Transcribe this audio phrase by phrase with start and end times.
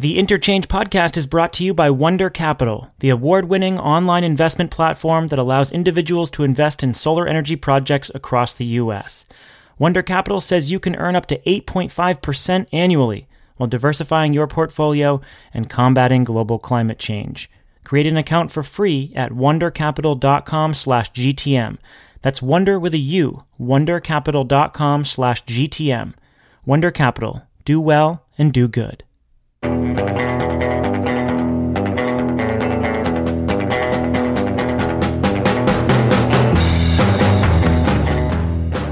[0.00, 4.70] The Interchange podcast is brought to you by Wunder Capital, the award winning online investment
[4.70, 9.24] platform that allows individuals to invest in solar energy projects across the U.S.
[9.76, 13.26] Wunder Capital says you can earn up to 8.5% annually
[13.56, 15.20] while diversifying your portfolio
[15.52, 17.50] and combating global climate change.
[17.82, 21.76] Create an account for free at wundercapital.com slash GTM.
[22.22, 26.14] That's wunder with a U, wundercapital.com slash GTM.
[26.64, 27.42] Wunder Capital.
[27.64, 29.02] Do well and do good.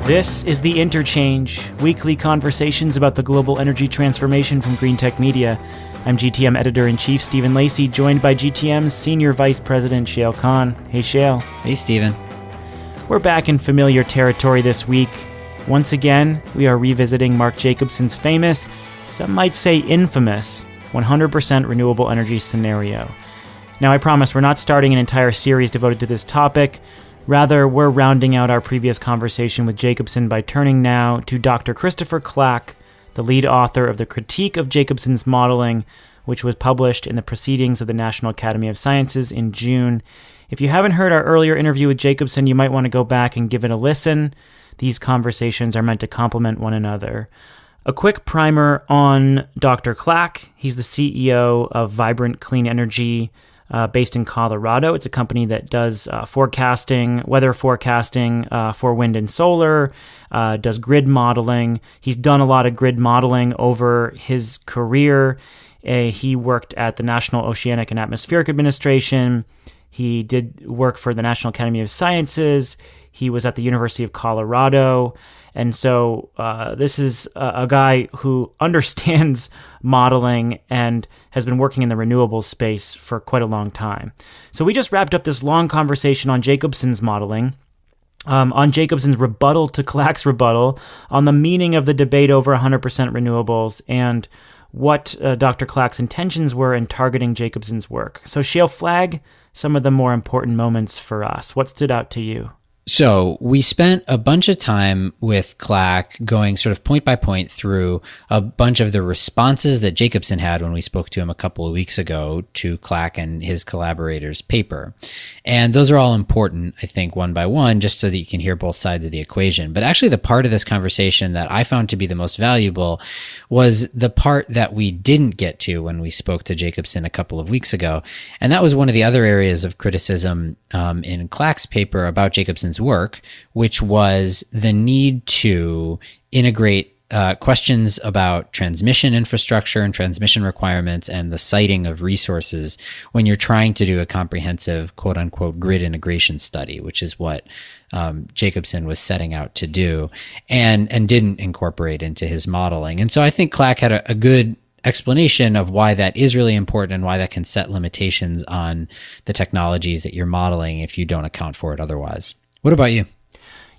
[0.07, 5.59] This is The Interchange, weekly conversations about the global energy transformation from Greentech Media.
[6.05, 10.77] I'm GTM editor in chief Stephen Lacey, joined by GTM's senior vice president Shayle Khan.
[10.91, 11.43] Hey, Shayle.
[11.63, 12.15] Hey, Stephen.
[13.09, 15.11] We're back in familiar territory this week.
[15.67, 18.69] Once again, we are revisiting Mark Jacobson's famous,
[19.09, 20.65] some might say infamous,
[20.97, 23.11] 100% renewable energy scenario.
[23.81, 26.81] Now, I promise we're not starting an entire series devoted to this topic.
[27.27, 31.75] Rather, we're rounding out our previous conversation with Jacobson by turning now to Dr.
[31.75, 32.77] Christopher Clack,
[33.15, 35.85] the lead author of the Critique of Jacobson's Modeling,
[36.25, 40.03] which was published in the Proceedings of the National Academy of Sciences in June.
[40.49, 43.37] If you haven't heard our earlier interview with Jacobson, you might want to go back
[43.37, 44.33] and give it a listen.
[44.79, 47.29] These conversations are meant to complement one another.
[47.89, 49.95] A quick primer on Dr.
[49.95, 50.51] Clack.
[50.57, 53.31] He's the CEO of Vibrant Clean Energy,
[53.71, 54.95] uh, based in Colorado.
[54.95, 59.93] It's a company that does uh, forecasting, weather forecasting uh, for wind and solar,
[60.33, 61.81] uh, does grid modeling.
[62.01, 65.39] He's done a lot of grid modeling over his career.
[65.87, 69.45] Uh, he worked at the National Oceanic and Atmospheric Administration.
[69.91, 72.77] He did work for the National Academy of Sciences.
[73.13, 75.15] He was at the University of Colorado.
[75.57, 79.49] And so uh, this is a, a, guy who understands
[79.83, 84.13] modeling and has been working in the renewables space for quite a long time.
[84.53, 87.57] So we just wrapped up this long conversation on Jacobson's modeling.
[88.27, 90.81] Um, on Jacobson's rebuttal to Clack's rebuttal,
[91.11, 94.27] on the meaning of the debate over 100% renewables, and
[94.73, 95.65] what uh, Dr.
[95.65, 98.21] Clack's intentions were in targeting Jacobson's work.
[98.25, 99.21] So, Shayle, flag
[99.53, 101.55] some of the more important moments for us.
[101.55, 102.51] What stood out to you?
[102.89, 107.51] So we spent a bunch of time with Clack going sort of point by point
[107.51, 111.35] through a bunch of the responses that Jacobson had when we spoke to him a
[111.35, 114.95] couple of weeks ago to Clack and his collaborators' paper.
[115.45, 118.39] And those are all important, I think, one by one, just so that you can
[118.39, 119.73] hear both sides of the equation.
[119.73, 123.01] But actually, the part of this conversation that I found to be the most valuable
[123.49, 127.41] was the part that we didn't get to when we spoke to Jacobson a couple
[127.41, 128.05] of weeks ago.
[128.41, 132.33] And that was one of the other areas of criticism um, in Clack's paper about
[132.33, 133.21] Jacobson's work,
[133.53, 135.99] which was the need to
[136.33, 142.77] integrate uh, questions about transmission infrastructure and transmission requirements and the siting of resources
[143.13, 147.47] when you're trying to do a comprehensive quote unquote grid integration study, which is what
[147.93, 150.11] um, Jacobson was setting out to do
[150.49, 153.01] and, and didn't incorporate into his modeling.
[153.01, 156.55] And so I think Clack had a, a good explanation of why that is really
[156.55, 158.89] important and why that can set limitations on
[159.27, 162.35] the technologies that you're modeling if you don't account for it otherwise.
[162.67, 163.05] What about you?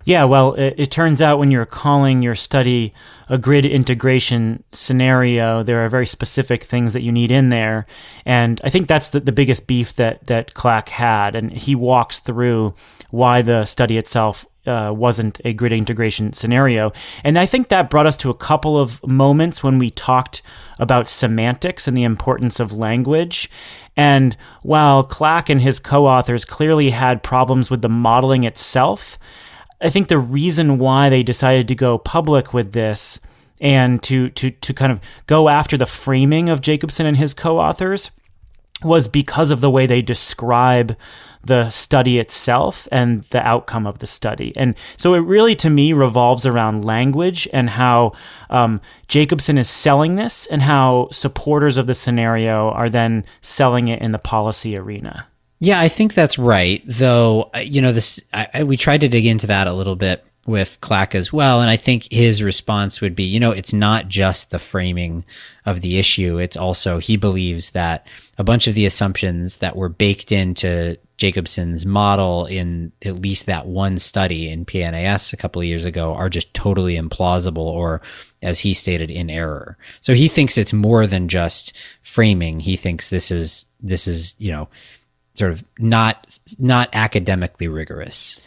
[0.05, 2.93] Yeah, well, it, it, turns out when you're calling your study
[3.27, 7.85] a grid integration scenario, there are very specific things that you need in there.
[8.25, 11.35] And I think that's the, the biggest beef that, that Clack had.
[11.35, 12.75] And he walks through
[13.09, 16.93] why the study itself uh, wasn't a grid integration scenario.
[17.25, 20.41] And I think that brought us to a couple of moments when we talked
[20.79, 23.49] about semantics and the importance of language.
[23.97, 29.17] And while Clack and his co authors clearly had problems with the modeling itself,
[29.81, 33.19] I think the reason why they decided to go public with this
[33.59, 37.59] and to, to, to kind of go after the framing of Jacobson and his co
[37.59, 38.11] authors
[38.83, 40.95] was because of the way they describe
[41.47, 44.53] the study itself and the outcome of the study.
[44.55, 48.13] And so it really, to me, revolves around language and how
[48.49, 54.01] um, Jacobson is selling this and how supporters of the scenario are then selling it
[54.01, 55.27] in the policy arena.
[55.59, 56.83] Yeah, I think that's right.
[56.85, 59.95] Though, uh, you know, this I, I, we tried to dig into that a little
[59.95, 61.61] bit with Clack as well.
[61.61, 65.25] And I think his response would be, you know, it's not just the framing
[65.65, 66.37] of the issue.
[66.37, 68.07] It's also, he believes that
[68.37, 73.65] a bunch of the assumptions that were baked into Jacobson's model in at least that
[73.65, 78.01] one study in PNAS a couple of years ago are just totally implausible or,
[78.43, 79.77] as he stated, in error.
[80.01, 81.73] So he thinks it's more than just
[82.03, 82.59] framing.
[82.59, 84.69] He thinks this is, this is, you know,
[85.33, 88.39] sort of not, not academically rigorous.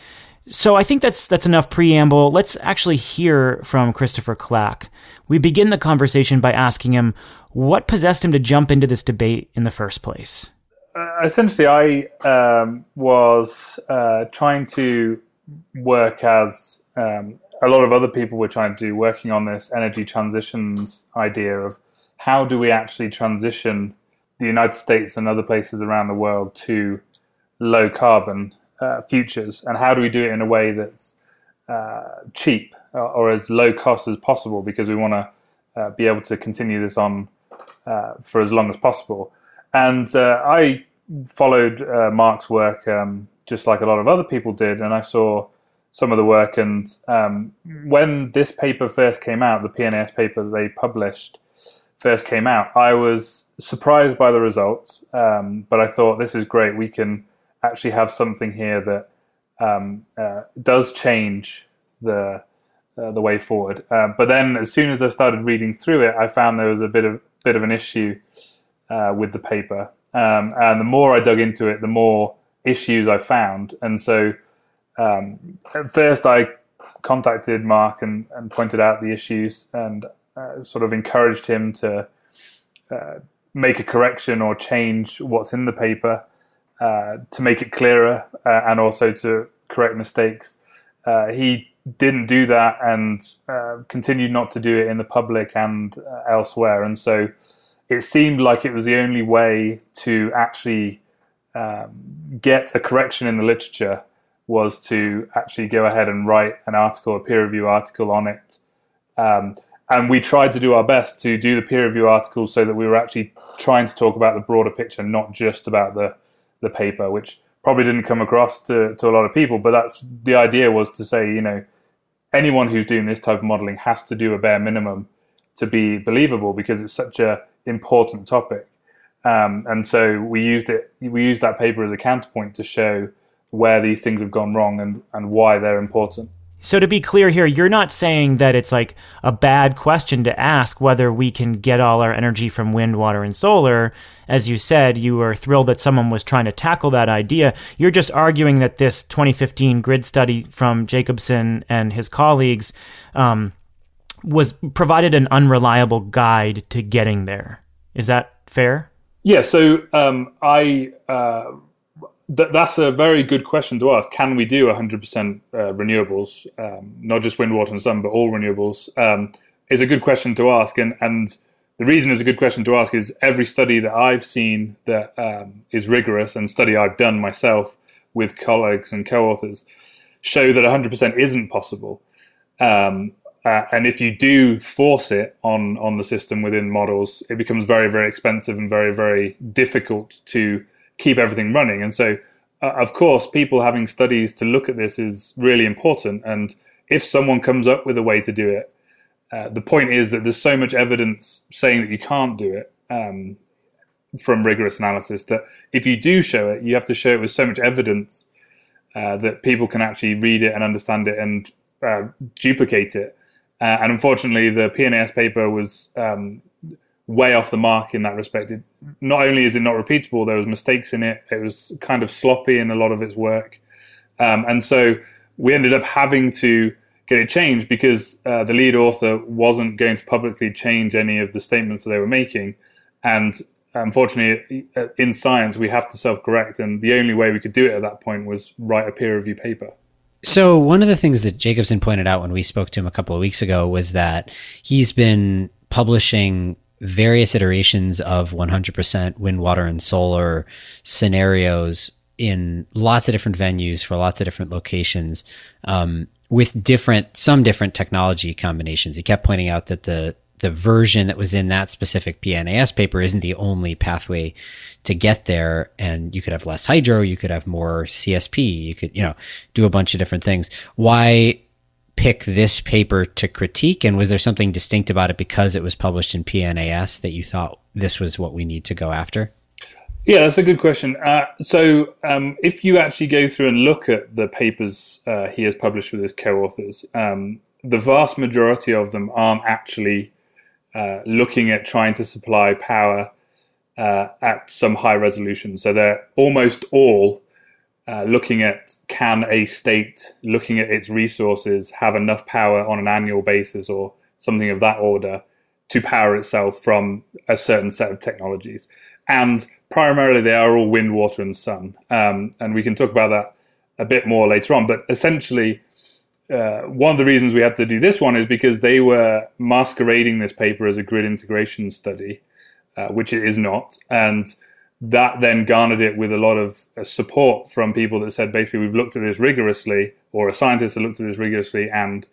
[0.47, 2.33] So I think that's that's enough preamble.
[2.33, 4.91] Let's actually hear from Christopher Clack.
[5.29, 7.15] We begin the conversation by asking him
[7.51, 10.51] What possessed him to jump into this debate in the first place?
[10.95, 15.21] Uh, essentially, I um, was uh, trying to
[15.77, 19.71] work as um, a lot of other people were trying to do, working on this
[19.75, 21.79] energy transitions idea of
[22.17, 23.95] how do we actually transition
[24.39, 27.01] the United States and other places around the world to
[27.59, 31.17] low carbon uh, futures, and how do we do it in a way that's
[31.69, 35.31] uh, cheap or, or, as low cost as possible because we want to
[35.81, 37.29] uh, be able to continue this on
[37.87, 39.33] uh, for as long as possible.
[39.73, 40.85] And uh, I
[41.27, 45.01] followed uh, Mark's work um, just like a lot of other people did, and I
[45.01, 45.49] saw
[45.91, 46.57] some of the work.
[46.57, 47.53] And um,
[47.85, 51.39] when this paper first came out, the PNAS paper they published
[51.99, 55.05] first came out, I was surprised by the results.
[55.13, 56.77] Um, but I thought this is great.
[56.77, 57.27] We can
[57.63, 59.11] actually have something here that
[59.65, 61.69] um, uh, does change
[62.01, 62.43] the
[62.97, 63.85] uh, the way forward.
[63.91, 66.81] Uh, but then, as soon as I started reading through it, I found there was
[66.81, 68.19] a bit of bit of an issue
[68.91, 69.91] uh, with the paper.
[70.13, 72.35] Um, and the more I dug into it, the more
[72.65, 73.75] issues I found.
[73.81, 74.35] And so,
[74.99, 76.49] um, at first, I
[77.03, 80.05] contacted Mark and, and pointed out the issues and
[80.37, 82.07] uh, sort of encouraged him to
[82.91, 83.15] uh,
[83.55, 86.25] make a correction or change what's in the paper.
[86.81, 90.61] Uh, to make it clearer uh, and also to correct mistakes.
[91.05, 93.35] Uh, he didn't do that and
[93.89, 96.83] continued not to do it in the public and elsewhere.
[96.83, 97.29] And so
[97.91, 101.03] it seemed like it was the only way to actually
[101.57, 101.91] um,
[102.41, 104.03] get a correction in the literature
[104.47, 108.59] was to actually go ahead and write an article, a peer review article on it.
[109.19, 109.57] Um,
[109.91, 112.75] and we tried to do our best to do the peer review articles so that
[112.75, 116.15] we were actually trying to talk about the broader picture, not just about the
[116.61, 119.59] the paper, which probably didn't come across to, to a lot of people.
[119.59, 121.65] But that's the idea was to say, you know,
[122.33, 125.09] anyone who's doing this type of modeling has to do a bare minimum
[125.57, 128.67] to be believable because it's such a important topic.
[129.25, 130.95] Um, and so we used it.
[131.01, 133.09] We used that paper as a counterpoint to show
[133.51, 136.31] where these things have gone wrong and, and why they're important.
[136.63, 140.41] So to be clear here, you're not saying that it's like a bad question to
[140.41, 143.95] ask whether we can get all our energy from wind, water, and solar.
[144.29, 147.55] As you said, you were thrilled that someone was trying to tackle that idea.
[147.79, 152.75] You're just arguing that this 2015 grid study from Jacobson and his colleagues
[153.15, 153.55] um,
[154.25, 157.63] was provided an unreliable guide to getting there.
[157.95, 158.91] Is that fair?
[159.23, 159.43] Yeah.
[159.43, 160.93] So um, I.
[161.09, 161.53] Uh
[162.37, 164.11] th- that's a very good question to ask.
[164.11, 168.31] Can we do 100% uh, renewables, um, not just wind, water, and sun, but all
[168.31, 168.89] renewables?
[168.99, 169.33] Um,
[169.69, 171.37] is a good question to ask, and and
[171.79, 175.15] the reason it's a good question to ask is every study that I've seen that
[175.17, 177.77] um, is rigorous and study I've done myself
[178.13, 179.65] with colleagues and co-authors
[180.21, 182.03] show that 100% isn't possible.
[182.59, 183.13] Um,
[183.45, 187.65] uh, and if you do force it on on the system within models, it becomes
[187.65, 190.65] very very expensive and very very difficult to
[190.99, 191.83] keep everything running.
[191.83, 192.19] And so,
[192.63, 196.23] uh, of course, people having studies to look at this is really important.
[196.25, 196.55] And
[196.89, 198.73] if someone comes up with a way to do it,
[199.33, 202.73] uh, the point is that there's so much evidence saying that you can't do it
[202.91, 203.37] um,
[204.21, 207.31] from rigorous analysis that if you do show it, you have to show it with
[207.31, 208.27] so much evidence
[208.95, 211.53] uh, that people can actually read it and understand it and
[211.87, 212.03] uh,
[212.35, 213.17] duplicate it.
[213.61, 216.41] Uh, and unfortunately, the PNAS paper was um,
[217.07, 218.51] way off the mark in that respect.
[218.51, 218.63] It,
[219.01, 221.23] not only is it not repeatable, there was mistakes in it.
[221.31, 223.61] It was kind of sloppy in a lot of its work,
[224.19, 224.95] um, and so
[225.37, 226.75] we ended up having to
[227.07, 231.33] get it changed because uh, the lead author wasn't going to publicly change any of
[231.33, 232.55] the statements that they were making,
[233.03, 233.41] and
[233.75, 237.67] unfortunately, uh, in science, we have to self-correct, and the only way we could do
[237.67, 239.73] it at that point was write a peer review paper.
[240.23, 242.91] So one of the things that Jacobson pointed out when we spoke to him a
[242.91, 244.31] couple of weeks ago was that
[244.63, 250.47] he's been publishing various iterations of 100% wind, water, and solar
[250.83, 255.25] scenarios in lots of different venues for lots of different locations
[255.65, 258.97] um, with different some different technology combinations.
[258.97, 263.01] He kept pointing out that the the version that was in that specific PNAS paper
[263.01, 264.35] isn't the only pathway
[264.85, 265.71] to get there.
[265.79, 269.15] And you could have less hydro, you could have more CSP, you could, you know,
[269.55, 270.51] do a bunch of different things.
[270.77, 271.41] Why
[271.97, 273.85] pick this paper to critique?
[273.85, 277.23] And was there something distinct about it because it was published in PNAS that you
[277.23, 279.33] thought this was what we need to go after?
[280.07, 280.97] Yeah, that's a good question.
[280.97, 285.43] Uh, so, um, if you actually go through and look at the papers uh, he
[285.43, 290.11] has published with his co-authors, um, the vast majority of them aren't actually
[290.75, 293.11] uh, looking at trying to supply power
[293.77, 295.57] uh, at some high resolution.
[295.57, 297.23] So they're almost all
[297.89, 302.87] uh, looking at can a state, looking at its resources, have enough power on an
[302.87, 305.23] annual basis or something of that order
[305.71, 308.69] to power itself from a certain set of technologies.
[309.09, 311.75] And primarily, they are all wind, water, and sun.
[311.91, 313.35] Um, and we can talk about that
[313.79, 314.67] a bit more later on.
[314.67, 315.61] But essentially,
[316.31, 319.27] uh, one of the reasons we had to do this one is because they were
[319.39, 322.21] masquerading this paper as a grid integration study,
[322.77, 323.77] uh, which it is not.
[323.91, 324.33] And
[324.81, 328.61] that then garnered it with a lot of uh, support from people that said basically
[328.61, 332.07] we've looked at this rigorously, or a scientist has looked at this rigorously and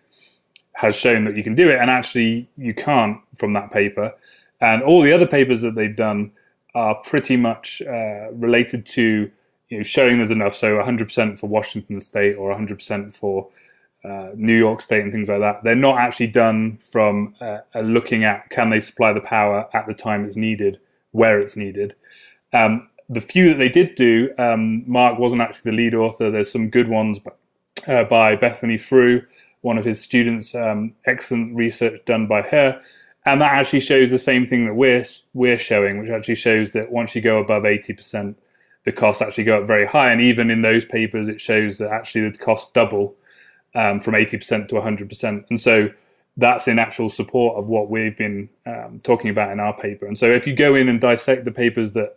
[0.74, 4.14] has shown that you can do it, and actually you can't from that paper.
[4.62, 6.32] And all the other papers that they've done
[6.76, 9.32] are pretty much uh, related to
[9.70, 10.56] you know, showing there's enough.
[10.56, 13.50] So 100% for Washington State or 100% for
[14.04, 15.64] uh, New York State and things like that.
[15.64, 19.94] They're not actually done from uh, looking at can they supply the power at the
[19.94, 20.80] time it's needed,
[21.12, 21.96] where it's needed.
[22.54, 26.30] Um, the few that they did do, um, Mark wasn't actually the lead author.
[26.30, 27.20] There's some good ones
[27.88, 29.26] uh, by Bethany Frew,
[29.62, 30.54] one of his students.
[30.56, 32.82] Um, excellent research done by her,
[33.26, 36.92] and that actually shows the same thing that we're we're showing, which actually shows that
[36.92, 38.38] once you go above eighty percent,
[38.86, 40.12] the costs actually go up very high.
[40.12, 43.16] And even in those papers, it shows that actually the costs double
[43.76, 45.46] um, from eighty percent to hundred percent.
[45.50, 45.90] And so
[46.38, 50.06] that's in actual support of what we've been um, talking about in our paper.
[50.06, 52.16] And so if you go in and dissect the papers that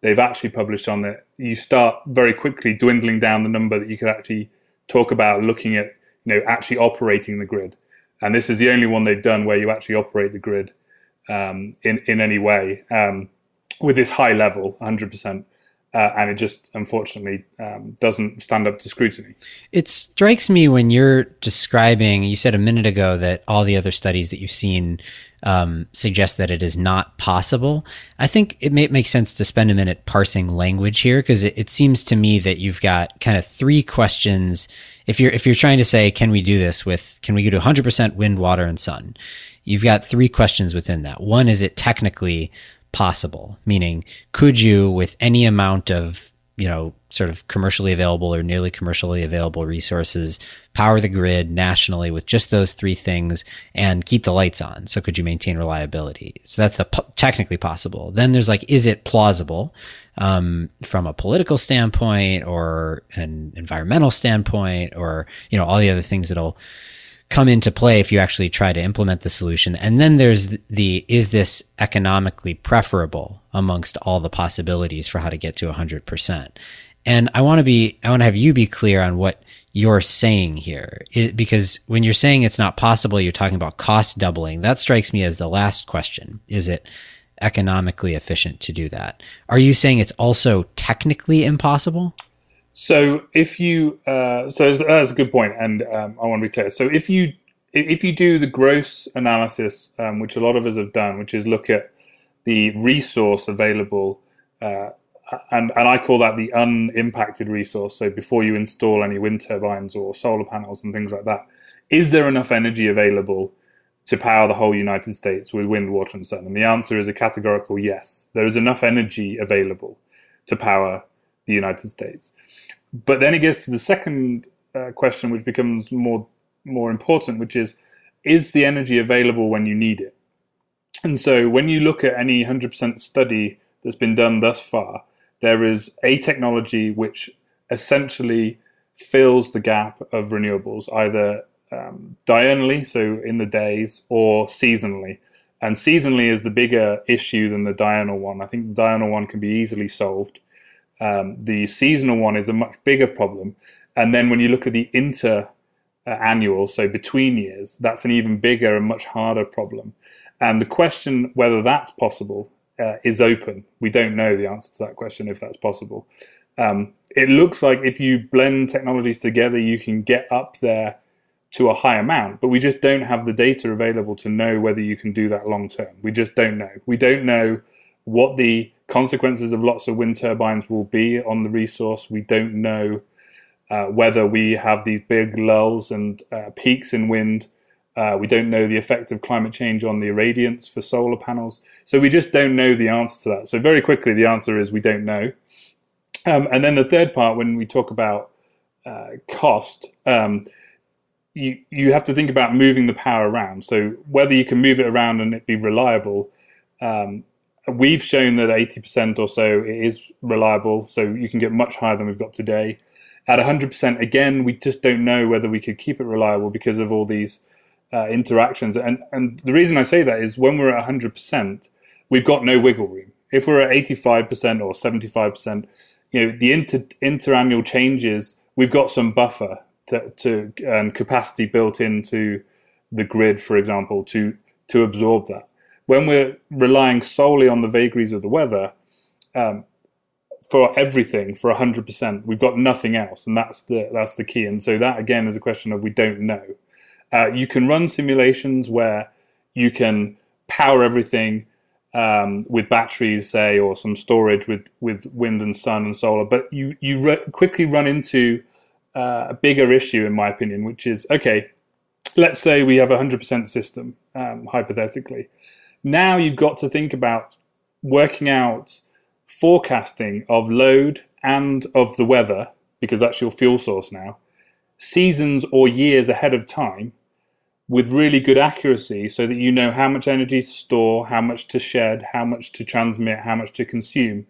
[0.00, 3.96] they've actually published on it, you start very quickly dwindling down the number that you
[3.96, 4.50] could actually
[4.88, 7.76] talk about looking at, you know, actually operating the grid.
[8.20, 10.72] And this is the only one they've done where you actually operate the grid
[11.28, 13.28] um, in in any way um,
[13.80, 15.44] with this high level, 100%.
[15.92, 19.34] Uh, and it just unfortunately um, doesn't stand up to scrutiny.
[19.72, 23.90] It strikes me when you're describing, you said a minute ago that all the other
[23.90, 25.00] studies that you've seen
[25.42, 27.84] um, suggest that it is not possible.
[28.20, 31.58] I think it may make sense to spend a minute parsing language here because it,
[31.58, 34.68] it seems to me that you've got kind of three questions.
[35.06, 37.50] If you're if you're trying to say, can we do this with can we go
[37.50, 39.16] to 100% wind, water, and sun?
[39.64, 41.20] You've got three questions within that.
[41.20, 42.50] One is it technically
[42.92, 43.58] possible?
[43.64, 46.30] Meaning, could you, with any amount of
[46.60, 50.38] you know, sort of commercially available or nearly commercially available resources,
[50.74, 54.86] power the grid nationally with just those three things and keep the lights on.
[54.86, 56.34] So could you maintain reliability?
[56.44, 56.84] So that's the
[57.16, 58.10] technically possible.
[58.10, 59.74] Then there's like, is it plausible
[60.18, 66.02] um, from a political standpoint or an environmental standpoint or, you know, all the other
[66.02, 66.58] things that'll
[67.30, 69.76] come into play if you actually try to implement the solution.
[69.76, 75.38] And then there's the, is this economically preferable amongst all the possibilities for how to
[75.38, 76.48] get to 100%?
[77.06, 80.00] And I want to be, I want to have you be clear on what you're
[80.00, 81.02] saying here.
[81.12, 84.60] It, because when you're saying it's not possible, you're talking about cost doubling.
[84.60, 86.40] That strikes me as the last question.
[86.48, 86.86] Is it
[87.40, 89.22] economically efficient to do that?
[89.48, 92.14] Are you saying it's also technically impossible?
[92.72, 96.48] So if you, uh, so that's, that's, a good point, and um, I want to
[96.48, 96.70] be clear.
[96.70, 97.32] So if you
[97.72, 101.34] if you do the gross analysis, um, which a lot of us have done, which
[101.34, 101.92] is look at
[102.44, 104.20] the resource available,
[104.62, 104.90] uh,
[105.50, 107.96] and and I call that the unimpacted resource.
[107.96, 111.46] So before you install any wind turbines or solar panels and things like that,
[111.90, 113.52] is there enough energy available
[114.06, 116.46] to power the whole United States with wind, water, and sun?
[116.46, 118.28] And the answer is a categorical yes.
[118.32, 119.98] There is enough energy available
[120.46, 121.04] to power
[121.50, 122.32] the United States.
[123.04, 126.26] But then it gets to the second uh, question, which becomes more
[126.64, 127.74] more important, which is
[128.24, 130.14] is the energy available when you need it?
[131.02, 135.04] And so when you look at any 100% study that's been done thus far,
[135.40, 137.30] there is a technology which
[137.70, 138.58] essentially
[138.96, 145.18] fills the gap of renewables, either um, diurnally, so in the days, or seasonally.
[145.62, 148.42] And seasonally is the bigger issue than the diurnal one.
[148.42, 150.40] I think the diurnal one can be easily solved.
[151.00, 153.56] Um, the seasonal one is a much bigger problem.
[153.96, 155.48] And then when you look at the inter
[156.06, 159.94] uh, annual, so between years, that's an even bigger and much harder problem.
[160.40, 163.64] And the question whether that's possible uh, is open.
[163.80, 166.06] We don't know the answer to that question if that's possible.
[166.58, 170.96] Um, it looks like if you blend technologies together, you can get up there
[171.52, 174.80] to a high amount, but we just don't have the data available to know whether
[174.80, 175.94] you can do that long term.
[176.02, 176.70] We just don't know.
[176.86, 177.60] We don't know
[178.04, 182.10] what the consequences of lots of wind turbines will be on the resource.
[182.10, 183.00] We don't know
[183.70, 187.48] uh, whether we have these big lulls and uh, peaks in wind.
[187.96, 191.60] Uh, we don't know the effect of climate change on the irradiance for solar panels.
[191.84, 193.48] So we just don't know the answer to that.
[193.48, 195.32] So very quickly, the answer is we don't know.
[196.26, 198.30] Um, and then the third part, when we talk about
[198.84, 200.46] uh, cost, um,
[201.34, 203.64] you you have to think about moving the power around.
[203.64, 206.30] So whether you can move it around and it be reliable
[206.80, 207.24] um,
[207.68, 212.06] we've shown that 80% or so is reliable, so you can get much higher than
[212.06, 212.78] we've got today.
[213.26, 216.90] At 100%, again, we just don't know whether we could keep it reliable because of
[216.90, 217.40] all these
[217.92, 218.76] uh, interactions.
[218.76, 221.68] And and the reason I say that is when we're at 100%,
[222.08, 223.12] we've got no wiggle room.
[223.32, 225.66] If we're at 85% or 75%,
[226.12, 231.80] you know the inter interannual changes, we've got some buffer to, to and capacity built
[231.80, 232.42] into
[232.92, 234.36] the grid, for example, to
[234.68, 235.49] to absorb that.
[235.90, 238.72] When we're relying solely on the vagaries of the weather,
[239.34, 239.64] um,
[240.48, 244.44] for everything for 100% we've got nothing else and that's the that's the key.
[244.46, 246.44] And so that again is a question of we don't know.
[247.12, 249.10] Uh, you can run simulations where
[249.54, 250.16] you can
[250.46, 251.46] power everything
[251.92, 256.52] um, with batteries say or some storage with with wind and sun and solar but
[256.52, 258.40] you you re- quickly run into
[258.94, 261.50] uh, a bigger issue in my opinion which is okay
[262.16, 265.28] let's say we have a 100% system um, hypothetically
[265.82, 267.36] now you've got to think about
[267.82, 268.80] working out
[269.26, 272.48] forecasting of load and of the weather,
[272.80, 274.18] because that's your fuel source now,
[274.78, 276.92] seasons or years ahead of time
[277.68, 281.46] with really good accuracy so that you know how much energy to store, how much
[281.46, 284.26] to shed, how much to transmit, how much to consume.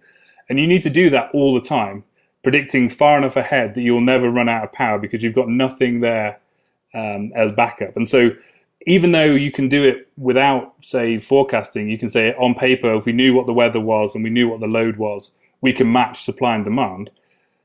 [0.48, 2.04] And you need to do that all the time,
[2.42, 6.00] predicting far enough ahead that you'll never run out of power because you've got nothing
[6.00, 6.38] there
[6.92, 7.96] um, as backup.
[7.96, 8.30] And so
[8.86, 13.04] even though you can do it without, say, forecasting, you can say on paper, if
[13.04, 15.92] we knew what the weather was and we knew what the load was, we can
[15.92, 17.10] match supply and demand.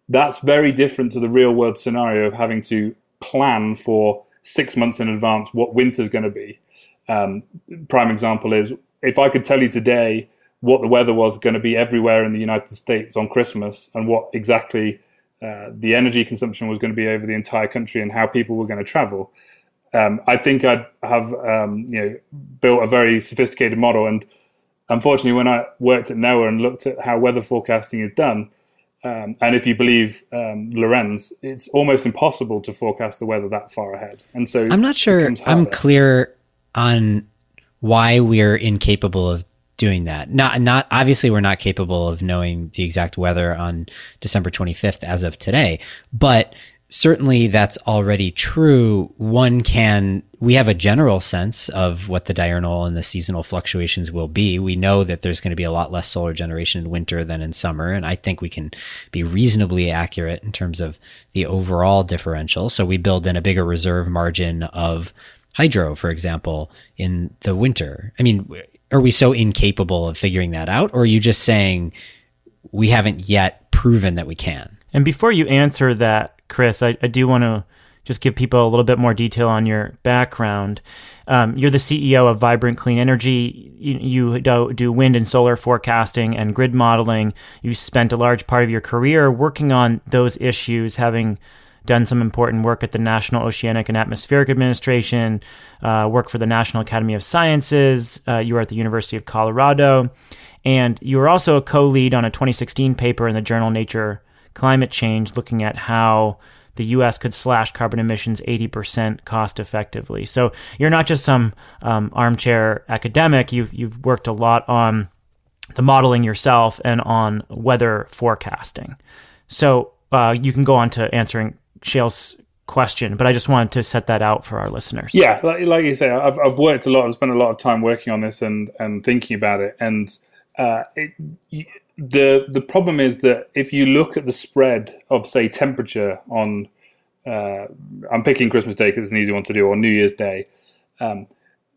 [0.09, 4.99] That's very different to the real world scenario of having to plan for six months
[4.99, 6.59] in advance what winter's going to be.
[7.07, 7.43] Um,
[7.87, 10.29] prime example is if I could tell you today
[10.59, 14.07] what the weather was going to be everywhere in the United States on Christmas and
[14.07, 14.99] what exactly
[15.41, 18.55] uh, the energy consumption was going to be over the entire country and how people
[18.55, 19.31] were going to travel,
[19.95, 22.15] um, I think I'd have um, you know
[22.61, 24.07] built a very sophisticated model.
[24.07, 24.25] And
[24.89, 28.49] unfortunately, when I worked at NOAA and looked at how weather forecasting is done,
[29.03, 33.71] um, and if you believe um, Lorenz, it's almost impossible to forecast the weather that
[33.71, 34.21] far ahead.
[34.33, 36.35] And so I'm not sure I'm clear
[36.73, 37.27] on
[37.79, 39.45] why we're incapable of
[39.77, 40.33] doing that.
[40.33, 43.85] Not not obviously we're not capable of knowing the exact weather on
[44.21, 45.79] December 25th as of today,
[46.11, 46.55] but
[46.95, 49.13] certainly that's already true.
[49.17, 54.13] One can, we have a general sense of what the diurnal and the seasonal fluctuations
[54.13, 54.59] will be.
[54.59, 57.41] We know that there's going to be a lot less solar generation in winter than
[57.41, 57.91] in summer.
[57.91, 58.71] And I think we can
[59.11, 60.97] be reasonably accurate in terms of
[61.33, 62.69] the overall differential.
[62.69, 65.13] So we build in a bigger reserve margin of
[65.55, 68.13] hydro, for example, in the winter.
[68.17, 68.49] I mean,
[68.93, 70.91] are we so incapable of figuring that out?
[70.93, 71.91] Or are you just saying
[72.71, 74.77] we haven't yet proven that we can?
[74.93, 77.65] And before you answer that, Chris, I, I do want to
[78.05, 80.79] just give people a little bit more detail on your background.
[81.27, 83.73] Um, you're the CEO of Vibrant Clean Energy.
[83.77, 83.97] You,
[84.35, 87.33] you do, wind and solar forecasting and grid modeling.
[87.63, 91.39] You spent a large part of your career working on those issues, having
[91.85, 95.41] done some important work at the National Oceanic and Atmospheric Administration,
[95.81, 98.21] uh, work for the National Academy of Sciences.
[98.27, 100.11] Uh, you were at the University of Colorado.
[100.63, 104.21] And you were also a co lead on a 2016 paper in the journal Nature
[104.55, 106.39] climate change, looking at how
[106.75, 107.17] the U.S.
[107.17, 110.25] could slash carbon emissions 80% cost effectively.
[110.25, 113.51] So you're not just some um, armchair academic.
[113.51, 115.07] You've you've worked a lot on
[115.75, 118.97] the modeling yourself and on weather forecasting.
[119.47, 122.35] So uh, you can go on to answering Shayle's
[122.67, 125.11] question, but I just wanted to set that out for our listeners.
[125.13, 127.05] Yeah, like, like you say, I've, I've worked a lot.
[127.05, 129.75] I've spent a lot of time working on this and and thinking about it.
[129.79, 130.15] And
[130.57, 131.13] uh, it,
[131.97, 136.67] the the problem is that if you look at the spread of say temperature on
[137.25, 137.67] uh,
[138.11, 140.45] I'm picking Christmas Day because it's an easy one to do or New Year's Day.
[140.99, 141.25] Um,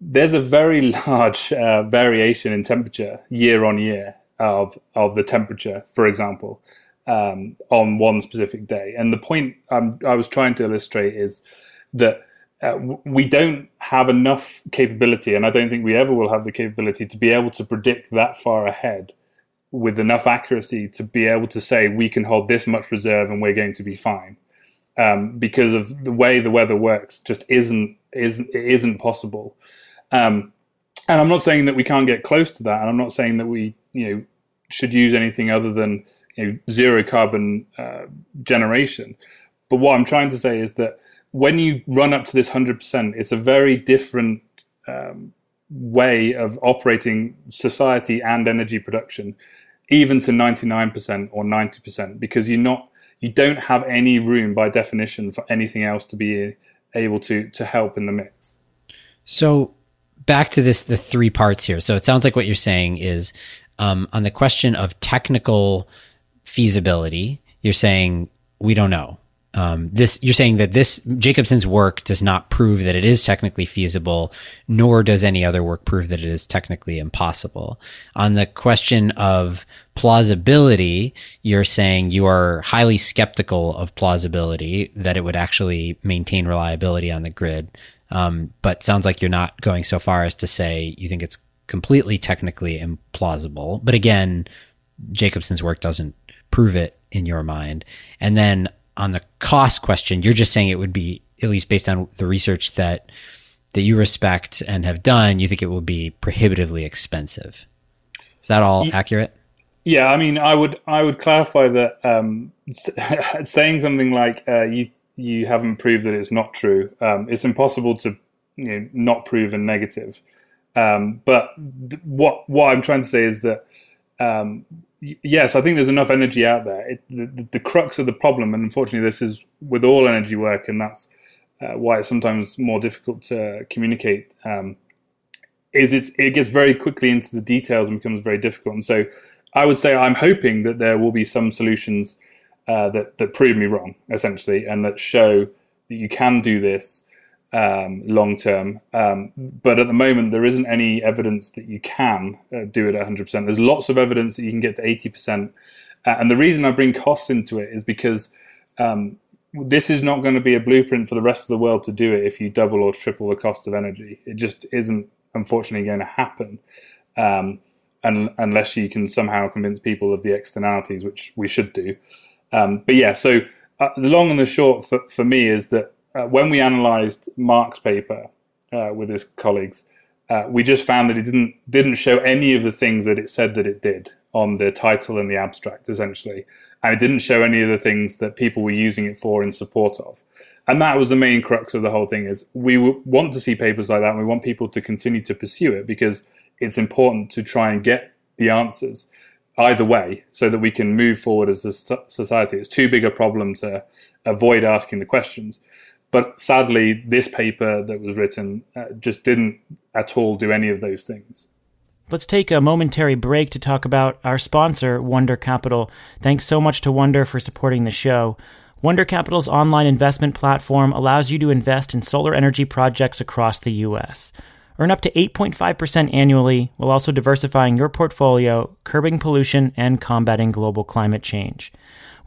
[0.01, 5.85] there's a very large uh, variation in temperature year on year of of the temperature,
[5.93, 6.61] for example,
[7.07, 8.95] um, on one specific day.
[8.97, 11.43] And the point I'm, i was trying to illustrate is
[11.95, 12.21] that
[12.61, 16.53] uh, we don't have enough capability, and I don't think we ever will have the
[16.53, 19.13] capability to be able to predict that far ahead
[19.71, 23.43] with enough accuracy to be able to say we can hold this much reserve and
[23.43, 24.37] we're going to be fine.
[24.97, 29.57] Um, because of the way the weather works, just isn't isn't isn't possible.
[30.11, 30.53] Um,
[31.09, 33.39] and I'm not saying that we can't get close to that, and I'm not saying
[33.39, 34.25] that we you know
[34.71, 36.05] should use anything other than
[36.37, 38.07] you know, zero carbon uh,
[38.43, 39.17] generation.
[39.69, 40.99] But what I'm trying to say is that
[41.33, 44.43] when you run up to this 100%, it's a very different
[44.87, 45.33] um,
[45.71, 49.35] way of operating society and energy production
[49.91, 52.89] even to 99% or 90% because you're not
[53.21, 56.55] you don't have any room by definition for anything else to be
[56.95, 58.59] able to to help in the mix.
[59.25, 59.75] So
[60.25, 61.81] back to this the three parts here.
[61.81, 63.33] So it sounds like what you're saying is
[63.79, 65.89] um, on the question of technical
[66.45, 68.29] feasibility you're saying
[68.59, 69.19] we don't know
[69.55, 73.65] um, this you're saying that this Jacobson's work does not prove that it is technically
[73.65, 74.33] feasible,
[74.69, 77.81] nor does any other work prove that it is technically impossible.
[78.15, 85.25] On the question of plausibility, you're saying you are highly skeptical of plausibility that it
[85.25, 87.77] would actually maintain reliability on the grid.
[88.11, 91.39] Um, but sounds like you're not going so far as to say you think it's
[91.67, 93.81] completely technically implausible.
[93.83, 94.47] But again,
[95.13, 96.15] Jacobson's work doesn't
[96.51, 97.85] prove it in your mind.
[98.21, 101.89] And then on the cost question, you're just saying it would be at least based
[101.89, 103.11] on the research that
[103.75, 107.67] that you respect and have done, you think it will be prohibitively expensive.
[108.43, 109.37] Is that all accurate?
[109.85, 112.53] Yeah, I mean, I would I would clarify that um,
[113.45, 116.91] saying something like uh, you you haven't proved that it's not true.
[117.01, 118.17] Um, it's impossible to
[118.57, 120.21] you know, not prove a negative.
[120.77, 121.51] Um, but
[121.91, 123.67] th- what what I'm trying to say is that
[124.21, 124.65] um,
[125.01, 126.91] yes, I think there's enough energy out there.
[126.91, 130.69] It, the, the, crux of the problem, and unfortunately, this is with all energy work,
[130.69, 131.09] and that's
[131.61, 134.35] uh, why it's sometimes more difficult to communicate.
[134.45, 134.77] Um,
[135.73, 138.75] is it gets very quickly into the details and becomes very difficult.
[138.75, 139.05] And so,
[139.55, 142.17] I would say I'm hoping that there will be some solutions
[142.67, 147.03] uh, that that prove me wrong, essentially, and that show that you can do this
[147.53, 148.81] um, long term.
[148.93, 152.95] Um, but at the moment, there isn't any evidence that you can uh, do it
[152.95, 153.47] at 100%.
[153.47, 155.51] There's lots of evidence that you can get to 80%.
[156.07, 158.31] Uh, and the reason I bring costs into it is because
[158.79, 159.17] um,
[159.55, 161.93] this is not going to be a blueprint for the rest of the world to
[161.93, 164.21] do it if you double or triple the cost of energy.
[164.27, 166.59] It just isn't, unfortunately, going to happen.
[167.17, 167.61] Um,
[168.05, 171.97] un- unless you can somehow convince people of the externalities, which we should do.
[172.53, 173.41] Um, but yeah, so
[173.81, 177.29] uh, the long and the short for, for me is that uh, when we analysed
[177.37, 178.29] Mark's paper
[178.73, 179.85] uh, with his colleagues,
[180.29, 183.31] uh, we just found that it didn't didn't show any of the things that it
[183.31, 186.45] said that it did on the title and the abstract, essentially,
[186.83, 189.53] and it didn't show any of the things that people were using it for in
[189.53, 190.23] support of.
[190.67, 193.55] And that was the main crux of the whole thing: is we want to see
[193.55, 196.25] papers like that, and we want people to continue to pursue it because
[196.61, 199.07] it's important to try and get the answers
[199.59, 202.57] either way so that we can move forward as a society.
[202.57, 203.83] It's too big a problem to
[204.25, 205.59] avoid asking the questions.
[206.11, 209.61] But sadly, this paper that was written uh, just didn't
[209.95, 211.49] at all do any of those things.
[212.11, 215.91] Let's take a momentary break to talk about our sponsor, Wunder Capital.
[216.23, 218.39] Thanks so much to Wunder for supporting the show.
[218.81, 223.73] Wunder Capital's online investment platform allows you to invest in solar energy projects across the
[223.73, 224.33] U.S.
[224.79, 230.85] Earn up to 8.5% annually while also diversifying your portfolio, curbing pollution, and combating global
[230.85, 231.73] climate change.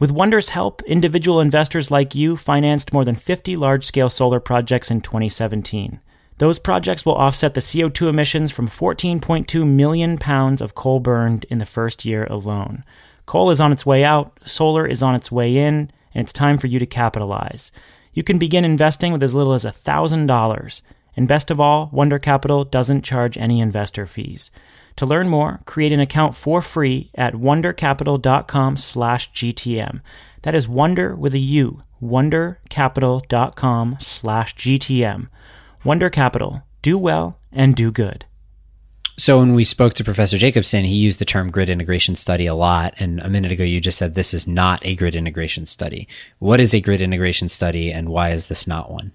[0.02, 4.90] With Wunder's help, individual investors like you financed more than 50 large scale solar projects
[4.90, 6.00] in 2017.
[6.40, 11.60] Those projects will offset the CO2 emissions from 14.2 million pounds of coal burned in
[11.60, 12.84] the first year alone.
[13.28, 16.58] Coal is on its way out, solar is on its way in, and it's time
[16.58, 17.72] for you to capitalize.
[18.12, 20.82] You can begin investing with as little as $1,000.
[21.16, 24.50] And best of all, Wunder Capital doesn't charge any investor fees.
[25.02, 30.02] To learn more, create an account for free at wundercapital.com slash gtm
[30.44, 35.28] That is wunder with a U, wundercapital.com slash gtm
[35.84, 36.62] Wunder Capital.
[36.84, 38.26] Do well and do good.
[39.18, 42.54] So when we spoke to Professor Jacobson, he used the term grid integration study a
[42.54, 42.94] lot.
[43.00, 46.08] And a minute ago, you just said this is not a grid integration study.
[46.38, 49.14] What is a grid integration study and why is this not one?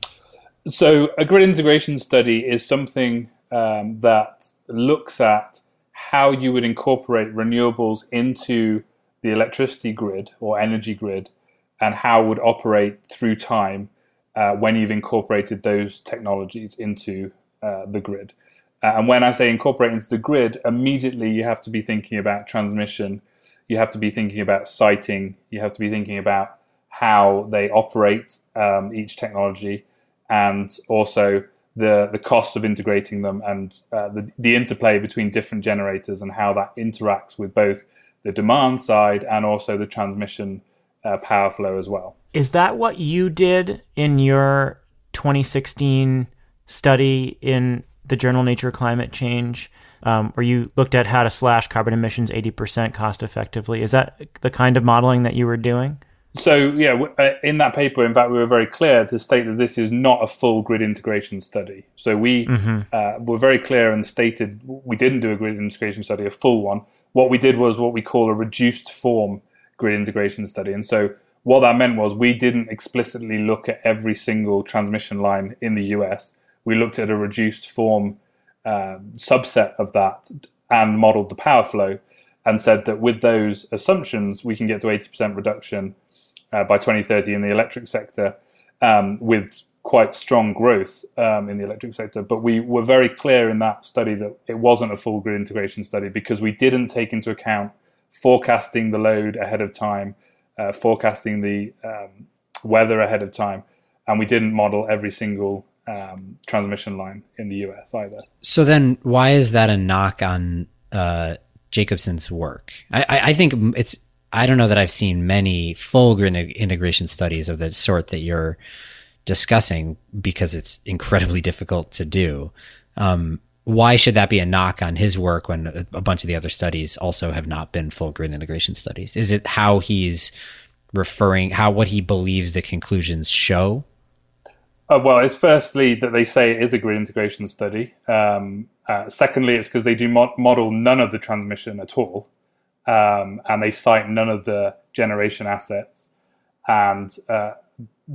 [0.67, 5.61] So a grid integration study is something um, that looks at
[6.11, 8.83] how you would incorporate renewables into
[9.23, 11.29] the electricity grid or energy grid
[11.81, 13.89] and how it would operate through time
[14.37, 18.33] uh, when you've incorporated those technologies into uh, the grid.
[18.85, 22.19] Uh, and when I say incorporate into the grid, immediately you have to be thinking
[22.19, 23.21] about transmission,
[23.67, 27.69] you have to be thinking about siting, you have to be thinking about how they
[27.71, 29.85] operate um, each technology,
[30.31, 31.43] and also
[31.77, 36.33] the the cost of integrating them and uh, the the interplay between different generators and
[36.33, 37.85] how that interacts with both
[38.23, 40.61] the demand side and also the transmission
[41.05, 42.17] uh, power flow as well.
[42.33, 44.81] Is that what you did in your
[45.13, 46.27] 2016
[46.67, 49.71] study in the journal Nature Climate Change?
[50.03, 53.83] Um, where you looked at how to slash carbon emissions 80% cost effectively.
[53.83, 55.99] Is that the kind of modeling that you were doing?
[56.39, 59.59] So yeah, uh, in that paper, in fact, we were very clear to state that
[59.59, 61.87] this is not a full grid integration study.
[61.97, 62.81] So we mm-hmm.
[62.93, 66.63] uh, were very clear and stated we didn't do a grid integration study, a full
[66.63, 66.83] one.
[67.13, 69.41] What we did was what we call a reduced form
[69.77, 70.73] grid integration study.
[70.73, 71.11] And so
[71.45, 75.85] what that meant was we didn't explicitly look at every single transmission line in the
[75.97, 76.33] US.
[76.65, 78.19] We looked at a reduced form
[78.65, 80.31] uh, subset of that
[80.71, 81.99] and modeled the power flow
[82.45, 85.95] and said that with those assumptions, we can get to 80% reduction
[86.53, 88.37] uh, by 2030 in the electric sector
[88.83, 92.21] um, with quite strong growth um, in the electric sector.
[92.23, 95.85] But we were very clear in that study that it wasn't a full grid integration
[95.85, 97.73] study because we didn't take into account
[98.11, 100.15] forecasting the load ahead of time,
[100.59, 102.27] uh, forecasting the um,
[102.65, 103.63] weather ahead of time,
[104.07, 108.21] and we didn't model every single um, transmission line in the US either.
[108.41, 111.37] So then, why is that a knock on uh,
[111.71, 112.73] Jacobson's work?
[112.91, 113.97] I, I, I, think it's.
[114.37, 118.59] I don't know that I've seen many full integration studies of the sort that you're
[119.25, 122.53] discussing because it's incredibly difficult to do.
[122.97, 126.29] Um, why should that be a knock on his work when a, a bunch of
[126.29, 129.17] the other studies also have not been full grid integration studies?
[129.17, 130.31] Is it how he's
[130.93, 133.85] referring how what he believes the conclusions show
[134.89, 137.93] uh, well, it's firstly that they say it is a grid integration study.
[138.07, 142.29] Um, uh, secondly, it's because they do mo- model none of the transmission at all,
[142.87, 146.11] um, and they site none of the generation assets,
[146.69, 147.53] and uh,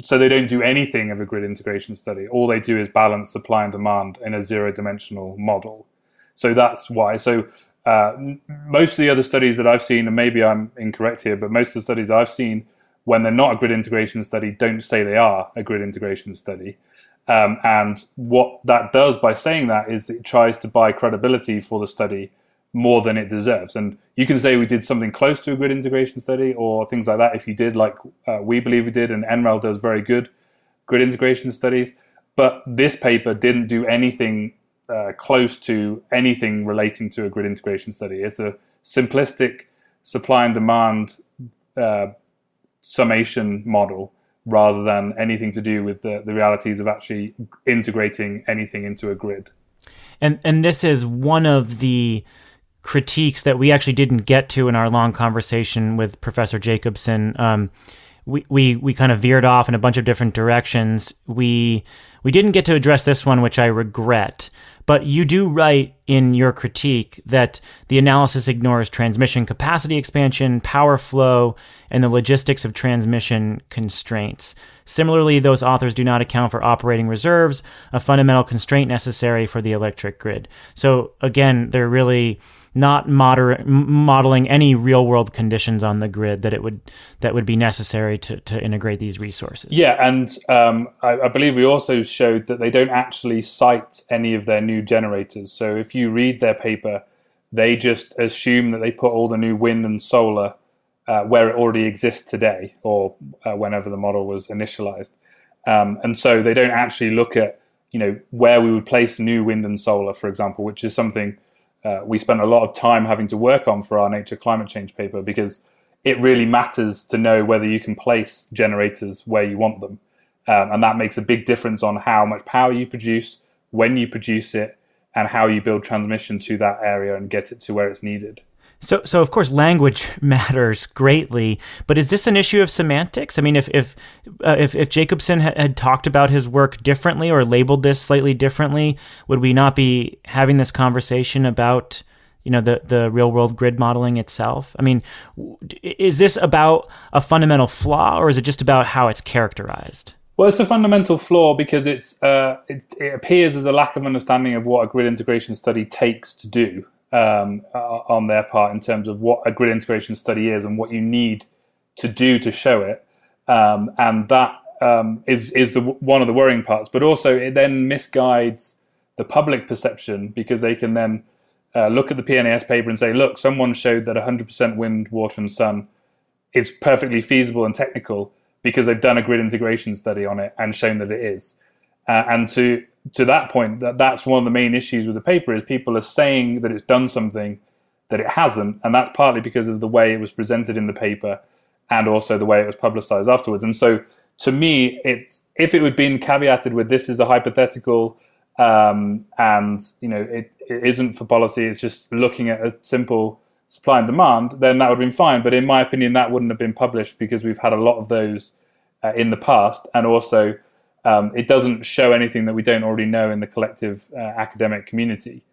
[0.01, 2.27] so they don't do anything of a grid integration study.
[2.27, 5.85] All they do is balance supply and demand in a zero-dimensional model.
[6.35, 7.17] So that's why.
[7.17, 7.47] So
[7.85, 8.13] uh,
[8.65, 11.69] most of the other studies that I've seen, and maybe I'm incorrect here, but most
[11.69, 12.65] of the studies I've seen
[13.03, 16.77] when they're not a grid integration study, don't say they are a grid integration study.
[17.27, 21.79] Um, and what that does by saying that is it tries to buy credibility for
[21.79, 22.31] the study
[22.73, 23.75] more than it deserves.
[23.75, 27.07] And you can say we did something close to a grid integration study or things
[27.07, 27.95] like that if you did, like
[28.27, 30.29] uh, we believe we did, and NREL does very good
[30.85, 31.93] grid integration studies.
[32.35, 34.53] But this paper didn't do anything
[34.87, 38.23] uh, close to anything relating to a grid integration study.
[38.23, 39.61] It's a simplistic
[40.03, 41.17] supply and demand
[41.77, 42.07] uh,
[42.81, 44.13] summation model
[44.45, 49.15] rather than anything to do with the, the realities of actually integrating anything into a
[49.15, 49.49] grid.
[50.19, 52.23] And and this is one of the
[52.83, 57.35] critiques that we actually didn't get to in our long conversation with Professor Jacobson.
[57.39, 57.69] Um,
[58.25, 61.13] we, we we kind of veered off in a bunch of different directions.
[61.27, 61.83] We
[62.23, 64.49] we didn't get to address this one, which I regret.
[64.85, 70.97] But you do write in your critique that the analysis ignores transmission capacity expansion, power
[70.97, 71.55] flow,
[71.89, 74.55] and the logistics of transmission constraints.
[74.85, 77.63] Similarly, those authors do not account for operating reserves,
[77.93, 80.47] a fundamental constraint necessary for the electric grid.
[80.73, 82.39] So, again, they're really
[82.73, 86.79] not moder- modeling any real world conditions on the grid that it would
[87.19, 89.71] that would be necessary to, to integrate these resources.
[89.71, 94.33] Yeah, and um, I, I, believe we also showed that they don't actually site any
[94.33, 95.51] of their new generators.
[95.51, 97.03] So if you read their paper,
[97.51, 100.53] they just assume that they put all the new wind and solar
[101.07, 105.09] uh, where it already exists today, or uh, whenever the model was initialized,
[105.67, 107.59] um, and so they don't actually look at
[107.91, 111.37] you know where we would place new wind and solar, for example, which is something
[111.83, 114.67] uh, we spent a lot of time having to work on for our nature climate
[114.67, 115.61] change paper because
[116.03, 119.99] it really matters to know whether you can place generators where you want them.
[120.47, 123.39] Um, and that makes a big difference on how much power you produce,
[123.69, 124.77] when you produce it,
[125.13, 128.41] and how you build transmission to that area and get it to where it's needed.
[128.81, 131.59] So, so of course, language matters greatly.
[131.87, 133.37] But is this an issue of semantics?
[133.37, 133.95] I mean, if if
[134.43, 138.33] uh, if, if, Jacobson had, had, talked about his work differently or labeled this slightly
[138.33, 142.01] differently, would we not be having this conversation about
[142.43, 144.75] you know the the real world grid modeling itself?
[144.79, 145.03] I mean,
[145.83, 150.13] is this about a fundamental flaw, or is it just about how it's characterized?
[150.37, 154.07] Well, it's a fundamental flaw because it's uh, it, it appears as a lack of
[154.07, 158.79] understanding of what a grid integration study takes to do um, on their part in
[158.79, 161.45] terms of what a grid integration study is and what you need
[161.97, 163.05] to do to show it.
[163.47, 166.89] Um, and that um, is is the one of the worrying parts.
[166.89, 168.75] But also, it then misguides
[169.17, 171.23] the public perception because they can then
[171.75, 175.41] uh, look at the PNAS paper and say, "Look, someone showed that 100% wind, water,
[175.41, 175.87] and sun
[176.53, 180.75] is perfectly feasible and technical because they've done a grid integration study on it and
[180.75, 181.55] shown that it is."
[182.07, 185.21] Uh, and to to that point, that that's one of the main issues with the
[185.21, 187.59] paper is people are saying that it's done something
[188.09, 190.93] that it hasn't, and that's partly because of the way it was presented in the
[190.93, 191.39] paper
[191.89, 193.63] and also the way it was publicized afterwards.
[193.63, 194.03] And so,
[194.39, 198.17] to me, it if it had been caveated with this is a hypothetical,
[198.59, 203.39] um, and you know it, it isn't for policy, it's just looking at a simple
[203.67, 205.41] supply and demand, then that would have been fine.
[205.41, 208.09] But in my opinion, that wouldn't have been published because we've had a lot of
[208.09, 208.51] those
[209.03, 210.57] uh, in the past, and also
[211.05, 214.85] um, it doesn't show anything that we don't already know in the collective uh, academic
[214.85, 215.43] community.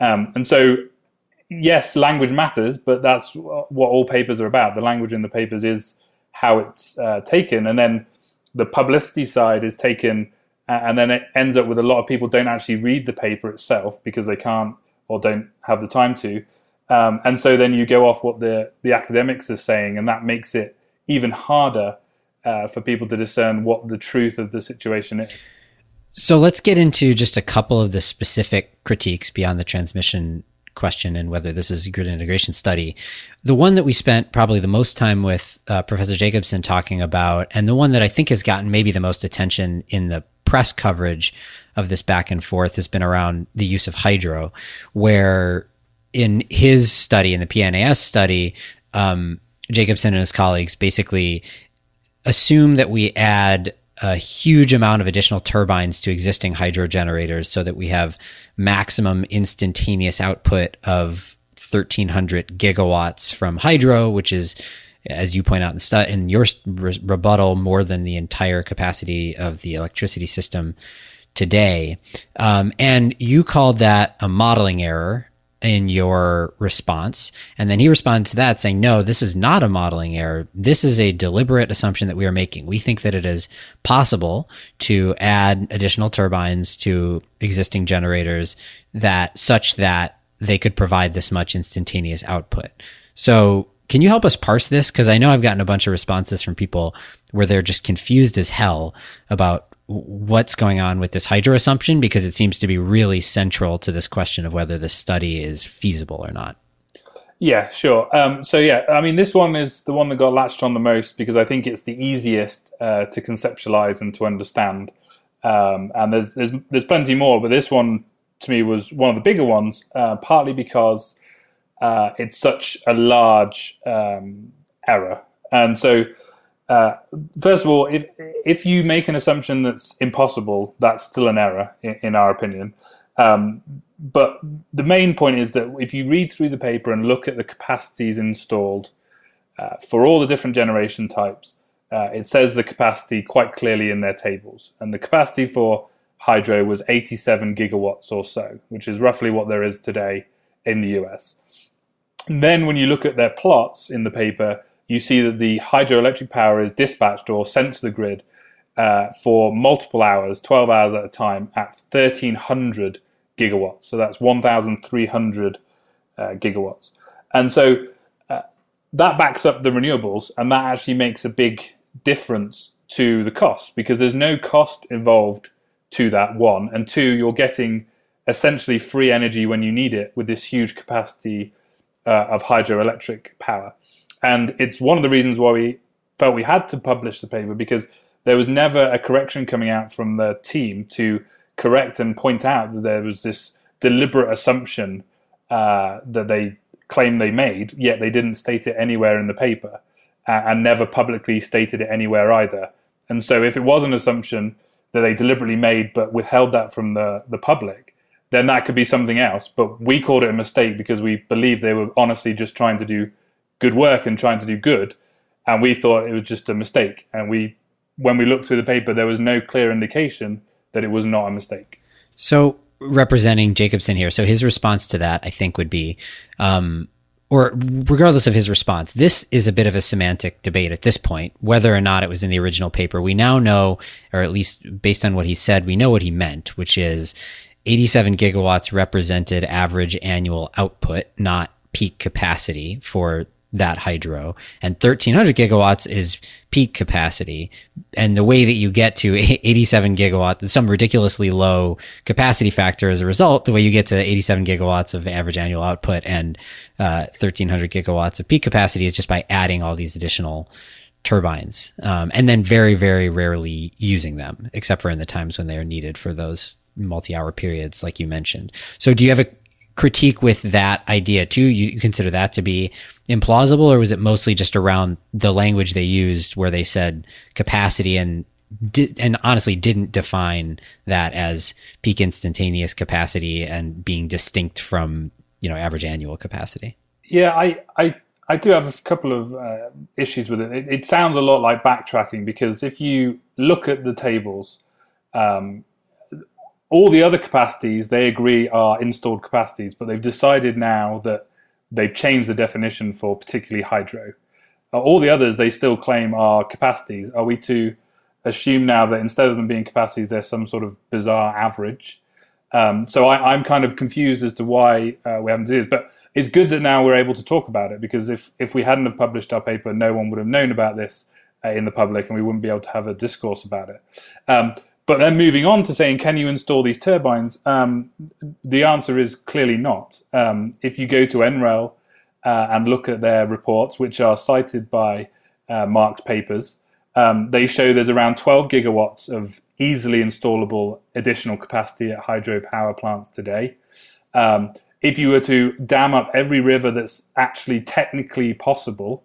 [0.00, 0.76] Um, and so,
[1.48, 4.74] yes, language matters, but that's what all papers are about.
[4.74, 5.96] The language in the papers is
[6.32, 8.06] how it's uh, taken, and then
[8.54, 10.32] the publicity side is taken,
[10.68, 13.48] and then it ends up with a lot of people don't actually read the paper
[13.50, 14.76] itself because they can't
[15.08, 16.44] or don't have the time to.
[16.90, 20.24] Um, and so then you go off what the, the academics are saying, and that
[20.24, 21.96] makes it even harder
[22.44, 25.32] uh, for people to discern what the truth of the situation is.
[26.12, 30.42] So let's get into just a couple of the specific critiques beyond the transmission
[30.74, 32.96] question and whether this is a grid integration study.
[33.42, 37.48] The one that we spent probably the most time with uh, Professor Jacobson talking about,
[37.50, 40.72] and the one that I think has gotten maybe the most attention in the press
[40.72, 41.34] coverage
[41.76, 44.52] of this back and forth has been around the use of hydro,
[44.92, 45.66] where
[46.12, 48.54] in his study, in the PNAS study,
[48.94, 51.42] um, Jacobson and his colleagues basically
[52.28, 57.64] assume that we add a huge amount of additional turbines to existing hydro generators so
[57.64, 58.18] that we have
[58.56, 61.36] maximum instantaneous output of
[61.70, 64.54] 1300 gigawatts from hydro, which is,
[65.08, 69.36] as you point out in, stu- in your re- rebuttal, more than the entire capacity
[69.36, 70.76] of the electricity system
[71.34, 71.98] today.
[72.36, 75.27] Um, and you called that a modeling error
[75.60, 77.32] in your response.
[77.56, 80.46] And then he responds to that saying, no, this is not a modeling error.
[80.54, 82.66] This is a deliberate assumption that we are making.
[82.66, 83.48] We think that it is
[83.82, 84.48] possible
[84.80, 88.56] to add additional turbines to existing generators
[88.94, 92.70] that such that they could provide this much instantaneous output.
[93.16, 94.90] So can you help us parse this?
[94.92, 96.94] Cause I know I've gotten a bunch of responses from people
[97.32, 98.94] where they're just confused as hell
[99.28, 103.78] about what's going on with this hydro assumption because it seems to be really central
[103.78, 106.56] to this question of whether the study is feasible or not.
[107.38, 108.14] Yeah, sure.
[108.14, 110.80] Um, so yeah, I mean, this one is the one that got latched on the
[110.80, 114.90] most because I think it's the easiest uh, to conceptualize and to understand.
[115.42, 118.04] Um, and there's there's there's plenty more, but this one
[118.40, 121.14] to me was one of the bigger ones, uh, partly because
[121.80, 124.52] uh, it's such a large um,
[124.88, 125.22] error,
[125.52, 126.04] and so
[126.68, 126.96] uh,
[127.40, 128.06] first of all, if
[128.44, 132.74] if you make an assumption that's impossible, that's still an error in, in our opinion.
[133.16, 133.62] Um,
[133.98, 134.40] but
[134.72, 137.44] the main point is that if you read through the paper and look at the
[137.44, 138.90] capacities installed
[139.58, 141.54] uh, for all the different generation types,
[141.90, 144.72] uh, it says the capacity quite clearly in their tables.
[144.78, 149.64] And the capacity for hydro was 87 gigawatts or so, which is roughly what there
[149.64, 150.26] is today
[150.64, 151.34] in the US.
[152.28, 155.60] And then when you look at their plots in the paper, you see that the
[155.60, 158.22] hydroelectric power is dispatched or sent to the grid
[158.76, 163.00] uh, for multiple hours, 12 hours at a time, at 1300
[163.36, 163.84] gigawatts.
[163.84, 165.58] So that's 1,300
[166.16, 166.92] uh, gigawatts.
[167.34, 167.86] And so
[168.30, 168.42] uh,
[168.92, 171.74] that backs up the renewables, and that actually makes a big
[172.04, 175.50] difference to the cost because there's no cost involved
[175.90, 176.70] to that, one.
[176.72, 177.86] And two, you're getting
[178.26, 181.52] essentially free energy when you need it with this huge capacity
[182.06, 183.74] uh, of hydroelectric power.
[184.22, 185.78] And it's one of the reasons why we
[186.18, 187.86] felt we had to publish the paper because
[188.24, 191.24] there was never a correction coming out from the team to
[191.56, 195.04] correct and point out that there was this deliberate assumption
[195.50, 196.56] uh, that they
[196.88, 199.80] claimed they made, yet they didn't state it anywhere in the paper
[200.26, 202.70] uh, and never publicly stated it anywhere either.
[203.08, 204.56] And so, if it was an assumption
[204.92, 207.94] that they deliberately made but withheld that from the, the public,
[208.30, 209.48] then that could be something else.
[209.48, 212.84] But we called it a mistake because we believe they were honestly just trying to
[212.84, 213.10] do
[213.58, 214.94] good work and trying to do good.
[215.46, 217.08] And we thought it was just a mistake.
[217.12, 217.56] And we,
[217.96, 220.42] when we looked through the paper, there was no clear indication
[220.72, 221.80] that it was not a mistake.
[222.14, 225.96] So, representing Jacobson here, so his response to that, I think, would be,
[226.38, 226.88] um,
[227.30, 230.96] or regardless of his response, this is a bit of a semantic debate at this
[230.96, 233.02] point, whether or not it was in the original paper.
[233.02, 233.78] We now know,
[234.12, 237.14] or at least based on what he said, we know what he meant, which is
[237.66, 244.36] 87 gigawatts represented average annual output, not peak capacity for that hydro.
[244.60, 246.18] And 1300 gigawatts is
[246.50, 247.50] peak capacity.
[247.94, 253.00] And the way that you get to 87 gigawatt some ridiculously low capacity factor as
[253.00, 256.38] a result the way you get to 87 gigawatts of average annual output and
[256.78, 260.50] uh, 1300 gigawatts of peak capacity is just by adding all these additional
[261.04, 261.72] turbines.
[261.82, 265.56] Um, and then very very rarely using them except for in the times when they
[265.56, 268.52] are needed for those multi-hour periods like you mentioned.
[268.78, 269.26] So do you have a
[269.78, 271.40] critique with that idea too?
[271.40, 272.70] You, you, consider that to be
[273.08, 277.96] implausible, or was it mostly just around the language they used, where they said capacity
[277.96, 278.24] and
[278.72, 285.48] di- and honestly didn't define that as peak instantaneous capacity and being distinct from you
[285.48, 286.76] know average annual capacity?
[287.04, 287.94] Yeah, I I.
[288.30, 290.52] I do have a couple of uh, issues with it.
[290.52, 290.68] it.
[290.68, 290.84] it.
[290.84, 294.58] sounds a lot like backtracking because if you look at the tables,
[295.14, 295.64] um,
[296.70, 301.26] all the other capacities they agree are installed capacities, but they've decided now that
[301.72, 304.12] they've changed the definition for particularly hydro.
[304.72, 307.10] Uh, all the others they still claim are capacities.
[307.10, 307.74] Are we to
[308.24, 312.02] assume now that instead of them being capacities, there's some sort of bizarre average?
[312.52, 315.66] Um, so I, am kind of confused as to why uh, we haven't done this,
[315.68, 318.62] but it's good that now we're able to talk about it because if if we
[318.62, 321.06] hadn't have published our paper, no one would have known about this,
[321.44, 323.80] uh, in the public, and we wouldn't be able to have a discourse about it.
[324.26, 324.54] Um,
[324.88, 327.36] but then moving on to saying, can you install these turbines?
[327.44, 327.90] Um,
[328.42, 330.00] the answer is clearly not.
[330.14, 331.72] Um, if you go to NREL
[332.24, 335.10] uh, and look at their reports, which are cited by
[335.50, 336.56] uh, Mark's papers,
[336.96, 343.10] um, they show there's around 12 gigawatts of easily installable additional capacity at hydropower plants
[343.10, 343.58] today.
[344.14, 349.04] Um, if you were to dam up every river that's actually technically possible,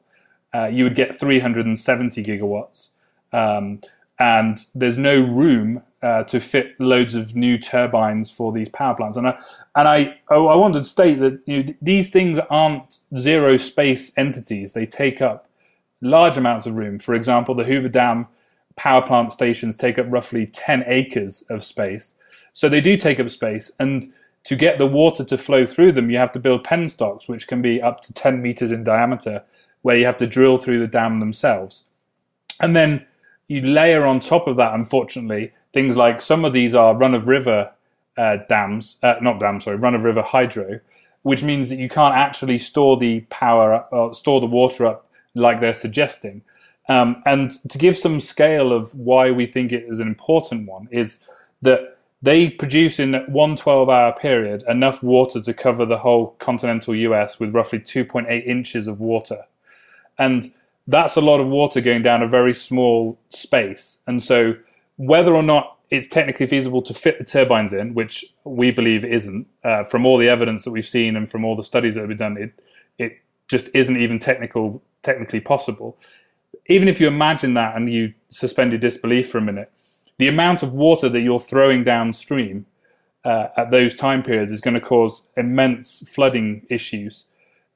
[0.55, 2.87] uh, you would get 370 gigawatts.
[3.33, 3.81] Um,
[4.23, 9.17] and there's no room uh, to fit loads of new turbines for these power plants.
[9.17, 9.37] And I,
[9.75, 14.13] and I, oh, I wanted to state that you know, these things aren't zero space
[14.15, 14.71] entities.
[14.71, 15.49] They take up
[15.99, 16.99] large amounts of room.
[16.99, 18.25] For example, the Hoover Dam
[18.77, 22.15] power plant stations take up roughly 10 acres of space.
[22.53, 23.71] So they do take up space.
[23.77, 24.13] And
[24.45, 27.61] to get the water to flow through them, you have to build penstocks, which can
[27.61, 29.43] be up to 10 meters in diameter,
[29.81, 31.83] where you have to drill through the dam themselves.
[32.61, 33.05] And then
[33.47, 37.27] you layer on top of that, unfortunately, things like some of these are run of
[37.27, 37.71] river
[38.17, 40.79] uh, dams, uh, not dams, sorry, run of river hydro,
[41.23, 45.59] which means that you can't actually store the power or store the water up like
[45.59, 46.41] they're suggesting.
[46.89, 50.87] Um, and to give some scale of why we think it is an important one,
[50.91, 51.19] is
[51.61, 56.35] that they produce in that one 12 hour period enough water to cover the whole
[56.39, 59.43] continental US with roughly 2.8 inches of water.
[60.17, 60.53] And
[60.87, 63.99] that's a lot of water going down a very small space.
[64.07, 64.55] And so,
[64.97, 69.47] whether or not it's technically feasible to fit the turbines in, which we believe isn't,
[69.63, 72.09] uh, from all the evidence that we've seen and from all the studies that have
[72.09, 72.61] been done, it
[72.97, 75.97] it just isn't even technical technically possible.
[76.67, 79.71] Even if you imagine that and you suspend your disbelief for a minute,
[80.17, 82.65] the amount of water that you're throwing downstream
[83.25, 87.25] uh, at those time periods is going to cause immense flooding issues.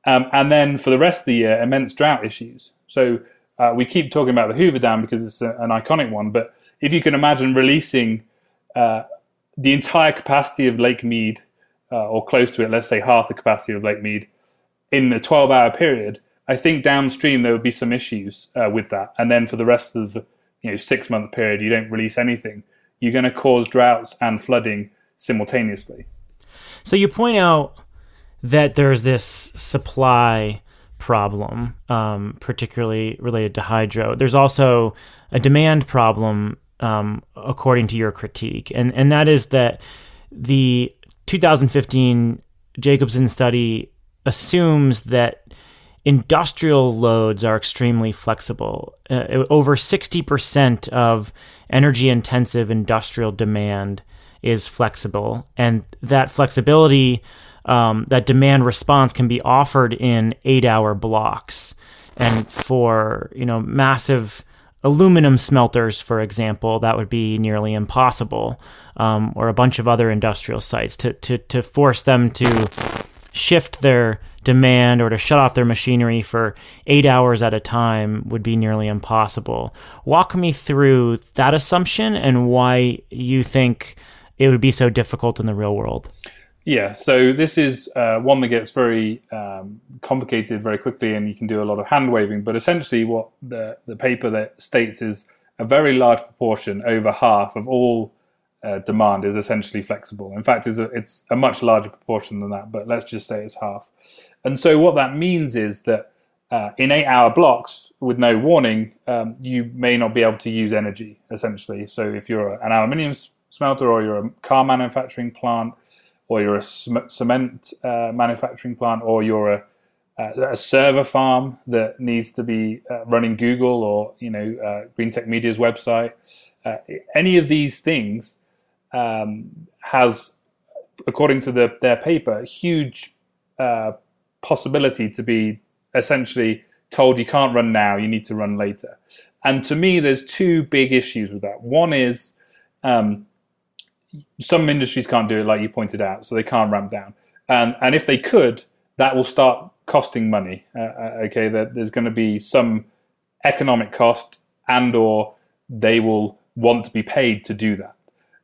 [0.06, 2.72] Um, and then for the rest of the year, immense drought issues.
[2.88, 3.20] So
[3.60, 6.56] uh, we keep talking about the Hoover Dam because it's a, an iconic one, but
[6.82, 8.24] if you can imagine releasing
[8.76, 9.04] uh,
[9.58, 11.42] the entire capacity of Lake Mead,
[11.92, 14.28] uh, or close to it, let's say half the capacity of Lake Mead,
[14.92, 18.90] in a 12 hour period, I think downstream there would be some issues uh, with
[18.90, 19.14] that.
[19.18, 20.26] And then for the rest of the
[20.62, 22.64] you know, six month period, you don't release anything.
[23.00, 26.06] You're going to cause droughts and flooding simultaneously.
[26.84, 27.76] So you point out
[28.42, 30.62] that there's this supply
[30.98, 34.16] problem, um, particularly related to hydro.
[34.16, 34.96] There's also
[35.32, 39.82] a demand problem, um, according to your critique, and and that is that
[40.32, 40.94] the
[41.26, 42.42] 2015
[42.80, 43.92] Jacobson study
[44.26, 45.44] assumes that
[46.06, 48.94] industrial loads are extremely flexible.
[49.10, 51.34] Uh, over 60% of
[51.70, 54.02] energy intensive industrial demand
[54.42, 57.22] is flexible, and that flexibility
[57.68, 61.76] um, that demand response can be offered in eight hour blocks.
[62.16, 64.44] And for, you know, massive
[64.84, 68.60] aluminum smelters, for example, that would be nearly impossible,
[68.96, 72.68] um, or a bunch of other industrial sites to, to, to force them to
[73.34, 76.56] shift their demand or to shut off their machinery for
[76.88, 79.76] eight hours at a time would be nearly impossible.
[80.06, 83.98] Walk me through that assumption and why you think
[84.38, 86.10] it would be so difficult in the real world.
[86.68, 91.34] Yeah, so this is uh, one that gets very um, complicated very quickly, and you
[91.34, 92.42] can do a lot of hand waving.
[92.42, 95.28] But essentially, what the, the paper that states is
[95.60, 98.12] a very large proportion, over half of all
[98.64, 100.34] uh, demand, is essentially flexible.
[100.36, 103.46] In fact, it's a, it's a much larger proportion than that, but let's just say
[103.46, 103.90] it's half.
[104.44, 106.12] And so, what that means is that
[106.52, 110.50] uh, in eight hour blocks with no warning, um, you may not be able to
[110.50, 111.88] use energy, essentially.
[111.88, 113.14] So, if you're an aluminium
[113.52, 115.74] smelter or you're a car manufacturing plant,
[116.28, 119.64] or you're a cement uh, manufacturing plant, or you're a,
[120.18, 125.12] a, server farm that needs to be uh, running Google or you know uh, Green
[125.12, 126.14] Tech Media's website.
[126.66, 126.78] Uh,
[127.16, 128.38] any of these things
[128.94, 130.36] um, has,
[131.06, 133.16] according to the, their paper, huge
[133.60, 133.94] uh,
[134.42, 135.62] possibility to be
[135.96, 138.98] essentially told you can't run now, you need to run later.
[139.44, 141.62] And to me, there's two big issues with that.
[141.62, 142.34] One is
[142.84, 143.26] um,
[144.40, 147.14] some industries can't do it, like you pointed out, so they can't ramp down.
[147.50, 148.64] And and if they could,
[148.98, 150.66] that will start costing money.
[150.76, 152.86] Uh, uh okay, that there's going to be some
[153.44, 155.34] economic cost, and or
[155.70, 157.96] they will want to be paid to do that.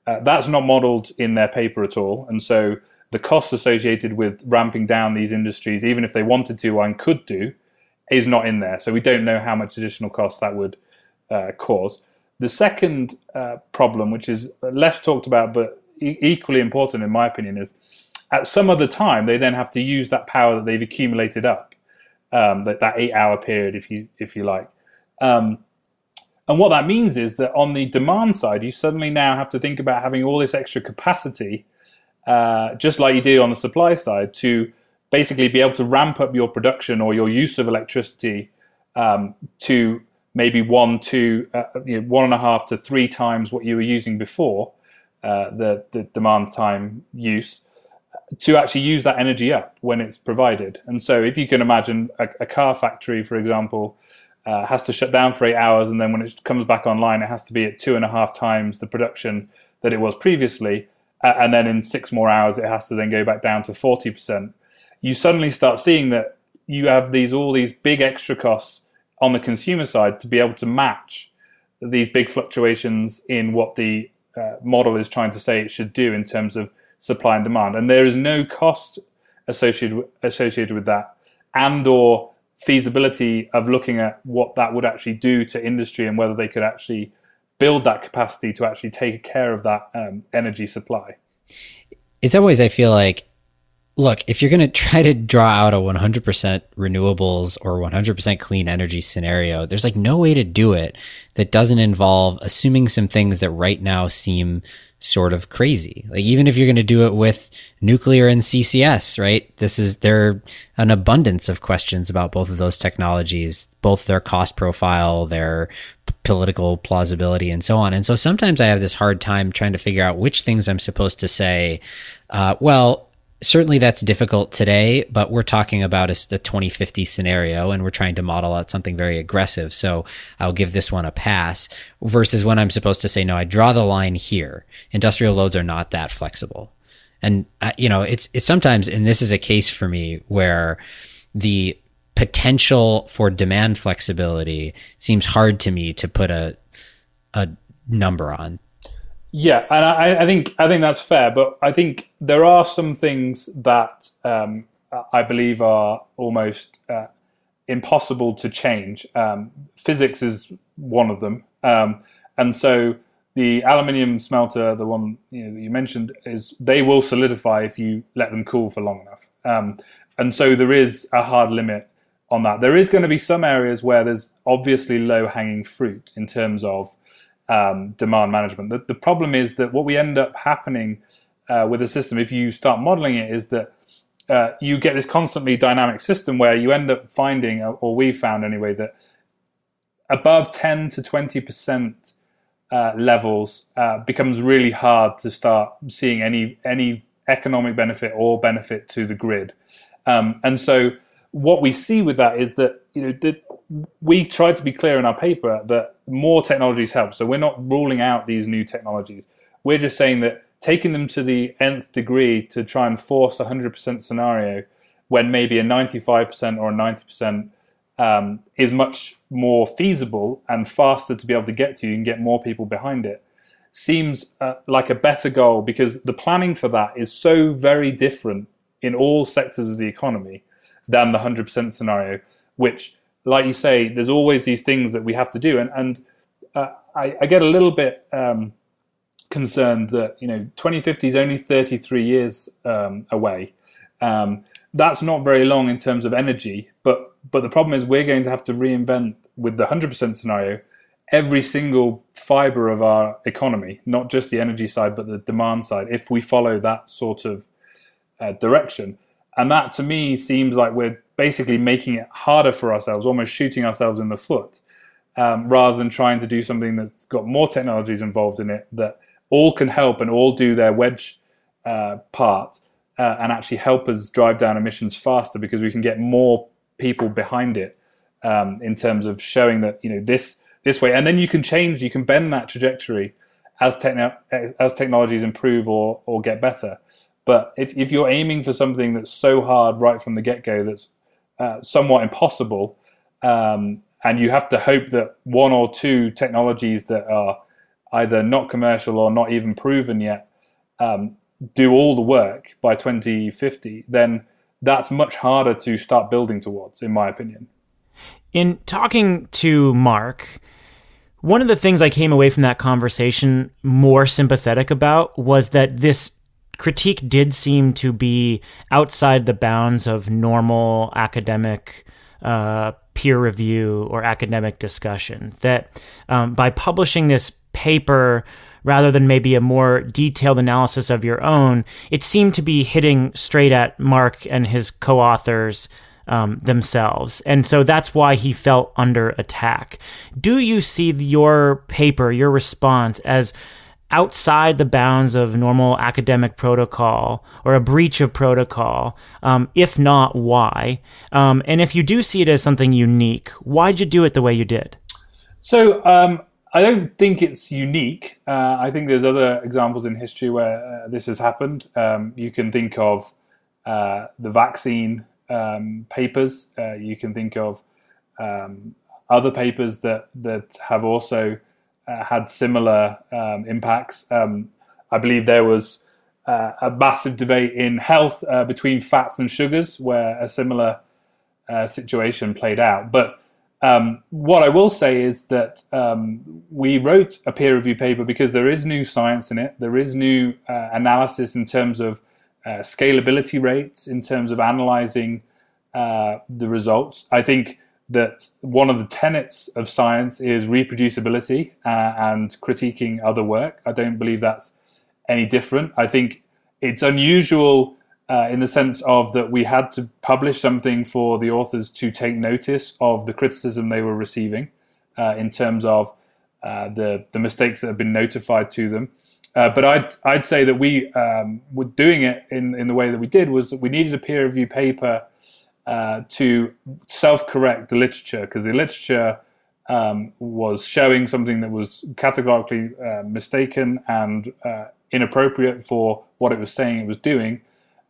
[0.06, 2.76] Uh, that's not modeled in their paper at all, and so
[3.12, 7.24] the costs associated with ramping down these industries, even if they wanted to and could
[7.28, 7.54] do,
[8.10, 8.80] is not in there.
[8.80, 10.78] So we don't know how much additional cost that would
[11.30, 12.02] uh, cause.
[12.44, 13.06] The second
[13.42, 14.40] uh, problem, which is
[14.84, 15.68] less talked about but
[16.10, 17.74] e- equally important in my opinion, is
[18.38, 21.66] at some other time they then have to use that power that they've accumulated up,
[22.40, 24.68] um, that, that eight hour period, if you if you like.
[25.22, 25.46] Um,
[26.48, 29.60] And what that means is that on the demand side, you suddenly now have to
[29.60, 31.66] think about having all this extra capacity,
[32.28, 34.72] uh, just like you do on the supply side, to
[35.12, 38.52] basically be able to ramp up your production or your use of electricity
[38.96, 40.02] um, to
[40.34, 43.76] maybe one, two, uh, you know, one and a half to three times what you
[43.76, 44.72] were using before
[45.24, 47.62] uh, the the demand time use
[48.40, 50.82] to actually use that energy up when it's provided.
[50.88, 53.98] And so, if you can imagine a, a car factory, for example,
[54.46, 57.22] uh, has to shut down for eight hours, and then when it comes back online,
[57.22, 59.50] it has to be at two and a half times the production
[59.82, 60.88] that it was previously,
[61.24, 63.74] uh, and then in six more hours, it has to then go back down to
[63.74, 64.54] forty percent.
[65.02, 68.83] You suddenly start seeing that you have these all these big extra costs
[69.24, 71.32] on the consumer side to be able to match
[71.82, 76.12] these big fluctuations in what the uh, model is trying to say it should do
[76.12, 76.70] in terms of
[77.00, 79.00] supply and demand, and there is no cost
[79.48, 81.16] associated associated with that,
[81.56, 86.36] and or feasibility of looking at what that would actually do to industry and whether
[86.36, 87.12] they could actually
[87.60, 91.16] build that capacity to actually take care of that um, energy supply.
[92.22, 93.26] It's always I feel like
[93.96, 98.68] look, if you're going to try to draw out a 100% renewables or 100% clean
[98.68, 100.98] energy scenario, there's like no way to do it
[101.36, 104.62] that doesn't involve assuming some things that right now seem
[105.00, 106.06] sort of crazy.
[106.08, 109.56] Like even if you're going to do it with nuclear and CCS, right?
[109.58, 110.42] This is there are
[110.78, 115.68] an abundance of questions about both of those technologies, both their cost profile, their
[116.24, 117.94] political plausibility, and so on.
[117.94, 120.80] And so sometimes I have this hard time trying to figure out which things I'm
[120.80, 121.82] supposed to say.
[122.30, 123.10] Uh, well,
[123.44, 128.16] certainly that's difficult today, but we're talking about a, the 2050 scenario and we're trying
[128.16, 129.74] to model out something very aggressive.
[129.74, 130.06] So
[130.40, 131.70] I'll give this one a pass
[132.02, 134.66] versus when I'm supposed to say, no, I draw the line here.
[134.92, 136.74] Industrial loads are not that flexible.
[137.22, 140.78] And, uh, you know, it's, it's sometimes, and this is a case for me where
[141.36, 141.78] the
[142.16, 146.58] potential for demand flexibility seems hard to me to put a,
[147.34, 147.50] a
[147.88, 148.60] number on
[149.36, 152.94] yeah, and I, I, think I think that's fair, but I think there are some
[152.94, 154.66] things that um,
[155.12, 157.08] I believe are almost uh,
[157.68, 159.08] impossible to change.
[159.16, 162.04] Um, physics is one of them, um,
[162.38, 162.96] and so
[163.34, 168.04] the aluminium smelter, the one you, know, you, mentioned, is they will solidify if you
[168.14, 169.80] let them cool for long enough, um,
[170.20, 171.90] and so there is a hard limit
[172.30, 172.62] on that.
[172.62, 176.64] There is going to be some areas where there's obviously low hanging fruit in terms
[176.64, 176.96] of
[177.50, 178.70] um, demand management.
[178.70, 181.02] The, the, problem is that what we end up happening
[181.50, 183.74] uh, with the system, if you start modeling it, is that
[184.30, 188.46] uh, you get this constantly dynamic system where you end up finding, or we found
[188.46, 188.96] anyway, that
[190.10, 192.14] above 10 to 20 percent
[192.72, 198.88] uh, levels uh, becomes really hard to start seeing any any economic benefit or benefit
[198.90, 199.54] to the grid.
[200.06, 200.92] Um, and so
[201.32, 203.40] what we see with that is that you know the,
[204.02, 207.14] we tried to be clear in our paper that more technologies help.
[207.14, 209.26] So we're not ruling out these new technologies.
[209.64, 213.46] We're just saying that taking them to the nth degree to try and force a
[213.46, 214.64] 100% scenario
[215.08, 217.50] when maybe a 95% or a 90%
[218.00, 222.04] um, is much more feasible and faster to be able to get to, you can
[222.04, 223.24] get more people behind it,
[223.72, 228.48] seems uh, like a better goal because the planning for that is so very different
[228.82, 230.44] in all sectors of the economy
[230.88, 232.20] than the 100% scenario,
[232.56, 232.96] which
[233.26, 236.06] like you say, there's always these things that we have to do, and and
[236.56, 238.54] uh, I, I, get a little bit um,
[239.30, 243.54] concerned that you know 2050 is only 33 years um, away.
[244.02, 244.44] Um,
[244.74, 248.24] that's not very long in terms of energy, but but the problem is we're going
[248.24, 250.60] to have to reinvent with the 100% scenario
[251.12, 255.88] every single fiber of our economy, not just the energy side, but the demand side.
[255.92, 257.46] If we follow that sort of
[258.20, 258.98] uh, direction,
[259.38, 263.66] and that to me seems like we're basically making it harder for ourselves, almost shooting
[263.66, 264.60] ourselves in the foot,
[265.18, 269.00] um, rather than trying to do something that's got more technologies involved in it that
[269.30, 271.20] all can help and all do their wedge
[271.66, 272.60] uh, part
[272.98, 276.48] uh, and actually help us drive down emissions faster because we can get more
[276.78, 277.78] people behind it
[278.24, 281.44] um, in terms of showing that you know this this way, and then you can
[281.44, 283.14] change, you can bend that trajectory
[283.60, 286.78] as techno- as technologies improve or or get better.
[287.26, 290.64] But if, if you're aiming for something that's so hard right from the get go,
[290.64, 290.90] that's
[291.40, 292.78] uh, somewhat impossible,
[293.22, 297.38] um, and you have to hope that one or two technologies that are
[297.94, 300.28] either not commercial or not even proven yet
[300.80, 301.16] um,
[301.54, 304.26] do all the work by 2050, then
[304.62, 307.48] that's much harder to start building towards, in my opinion.
[308.32, 310.40] In talking to Mark,
[311.22, 315.78] one of the things I came away from that conversation more sympathetic about was that
[315.78, 316.12] this
[316.64, 318.40] critique did seem to be
[318.72, 321.86] outside the bounds of normal academic
[322.22, 325.34] uh, peer review or academic discussion.
[325.42, 325.70] That
[326.08, 328.24] um, by publishing this paper,
[328.64, 333.12] rather than maybe a more detailed analysis of your own, it seemed to be hitting
[333.14, 335.68] straight at Mark and his co authors.
[336.06, 337.22] Um, themselves.
[337.22, 339.80] And so that's why he felt under attack.
[340.20, 343.32] Do you see your paper, your response, as
[343.94, 348.98] outside the bounds of normal academic protocol or a breach of protocol?
[349.22, 350.82] Um, if not, why?
[351.12, 354.22] Um, and if you do see it as something unique, why'd you do it the
[354.22, 354.76] way you did?
[355.42, 356.22] So um,
[356.54, 358.20] I don't think it's unique.
[358.28, 361.68] Uh, I think there's other examples in history where uh, this has happened.
[361.76, 363.14] Um, you can think of
[363.68, 366.48] uh, the vaccine um, papers.
[366.58, 367.64] Uh, you can think of
[368.20, 368.74] um,
[369.10, 371.38] other papers that that have also
[371.88, 374.06] uh, had similar um, impacts.
[374.12, 374.50] Um,
[374.92, 375.86] I believe there was
[376.26, 380.80] uh, a massive debate in health between fats and sugars, where a similar
[381.68, 382.92] situation played out.
[382.92, 383.20] But
[383.64, 388.34] um, what I will say is that um, we wrote a peer review paper because
[388.34, 389.56] there is new science in it.
[389.58, 392.02] There is new uh, analysis in terms of
[392.46, 395.24] uh, scalability rates, in terms of analyzing
[395.74, 397.06] uh, the results.
[397.10, 397.58] I think
[397.94, 403.62] that one of the tenets of science is reproducibility uh, and critiquing other work.
[403.66, 404.54] I don't believe that's
[405.10, 405.74] any different.
[405.78, 406.24] I think
[406.62, 407.76] it's unusual
[408.10, 411.92] uh, in the sense of that we had to publish something for the authors to
[411.92, 414.50] take notice of the criticism they were receiving
[414.98, 415.94] uh, in terms of
[416.44, 418.90] uh, the the mistakes that have been notified to them.
[419.36, 422.92] Uh, but I'd I'd say that we um, were doing it in in the way
[422.92, 425.04] that we did was that we needed a peer review paper
[425.66, 426.54] uh, to
[426.88, 429.20] self correct the literature because the literature.
[429.70, 434.34] Um, was showing something that was categorically uh, mistaken and
[434.92, 437.40] inappropriate for what it was saying it was doing,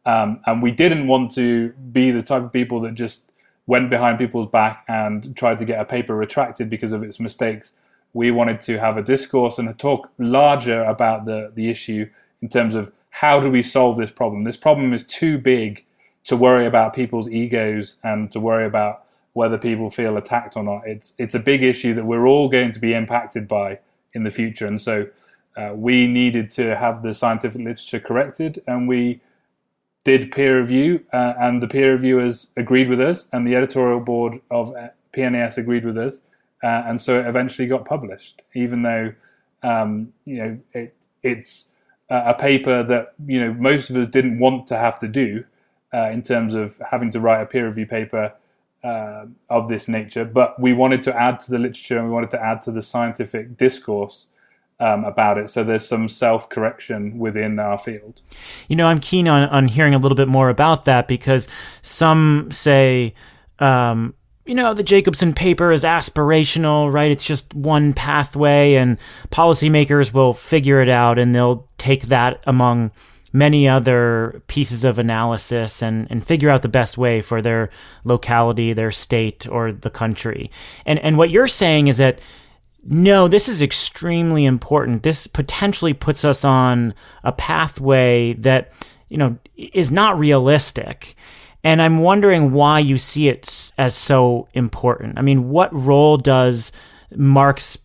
[0.05, 3.24] um, and we didn't want to be the type of people that just
[3.65, 7.74] went behind people's back and tried to get a paper retracted because of its mistakes.
[8.13, 12.09] We wanted to have a discourse and talk larger about the, the issue
[12.41, 14.43] in terms of how do we solve this problem?
[14.43, 15.86] This problem is too big
[16.26, 20.88] to worry about people's egos and to worry about whether people feel attacked or not.
[20.88, 23.80] It's it's a big issue that we're all going to be impacted by
[24.13, 25.07] in the future, and so
[25.57, 29.21] uh, we needed to have the scientific literature corrected, and we
[30.03, 34.39] did peer review, uh, and the peer reviewers agreed with us, and the editorial board
[34.51, 36.21] of uh, PNAS agreed with us,
[36.63, 38.41] uh, and so it eventually got published.
[38.53, 39.13] Even though
[39.63, 41.69] um, you know it, it's
[42.09, 45.43] a paper that you know most of us didn't want to have to do
[45.94, 48.34] uh, in terms of having to write a peer review paper
[48.84, 52.32] uh, of this nature, but we wanted to add to the literature and we wanted
[52.32, 54.28] to add to the scientific discourse
[54.80, 55.50] um, about it.
[55.50, 58.22] So there's some self correction within our field.
[58.68, 61.48] You know, I'm keen on, on hearing a little bit more about that because
[61.82, 63.14] some say,
[63.60, 64.14] um,
[64.46, 67.12] you know, the Jacobson paper is aspirational, right?
[67.12, 68.98] It's just one pathway, and
[69.32, 72.91] policymakers will figure it out and they'll take that among
[73.34, 77.69] many other pieces of analysis and, and figure out the best way for their
[78.03, 80.51] locality, their state, or the country.
[80.86, 82.19] And and what you're saying is that
[82.86, 85.03] no, this is extremely important.
[85.03, 88.73] This potentially puts us on a pathway that,
[89.09, 91.15] you know, is not realistic.
[91.63, 95.17] And I'm wondering why you see it as so important.
[95.17, 96.73] I mean, what role does
[97.15, 97.77] Mark's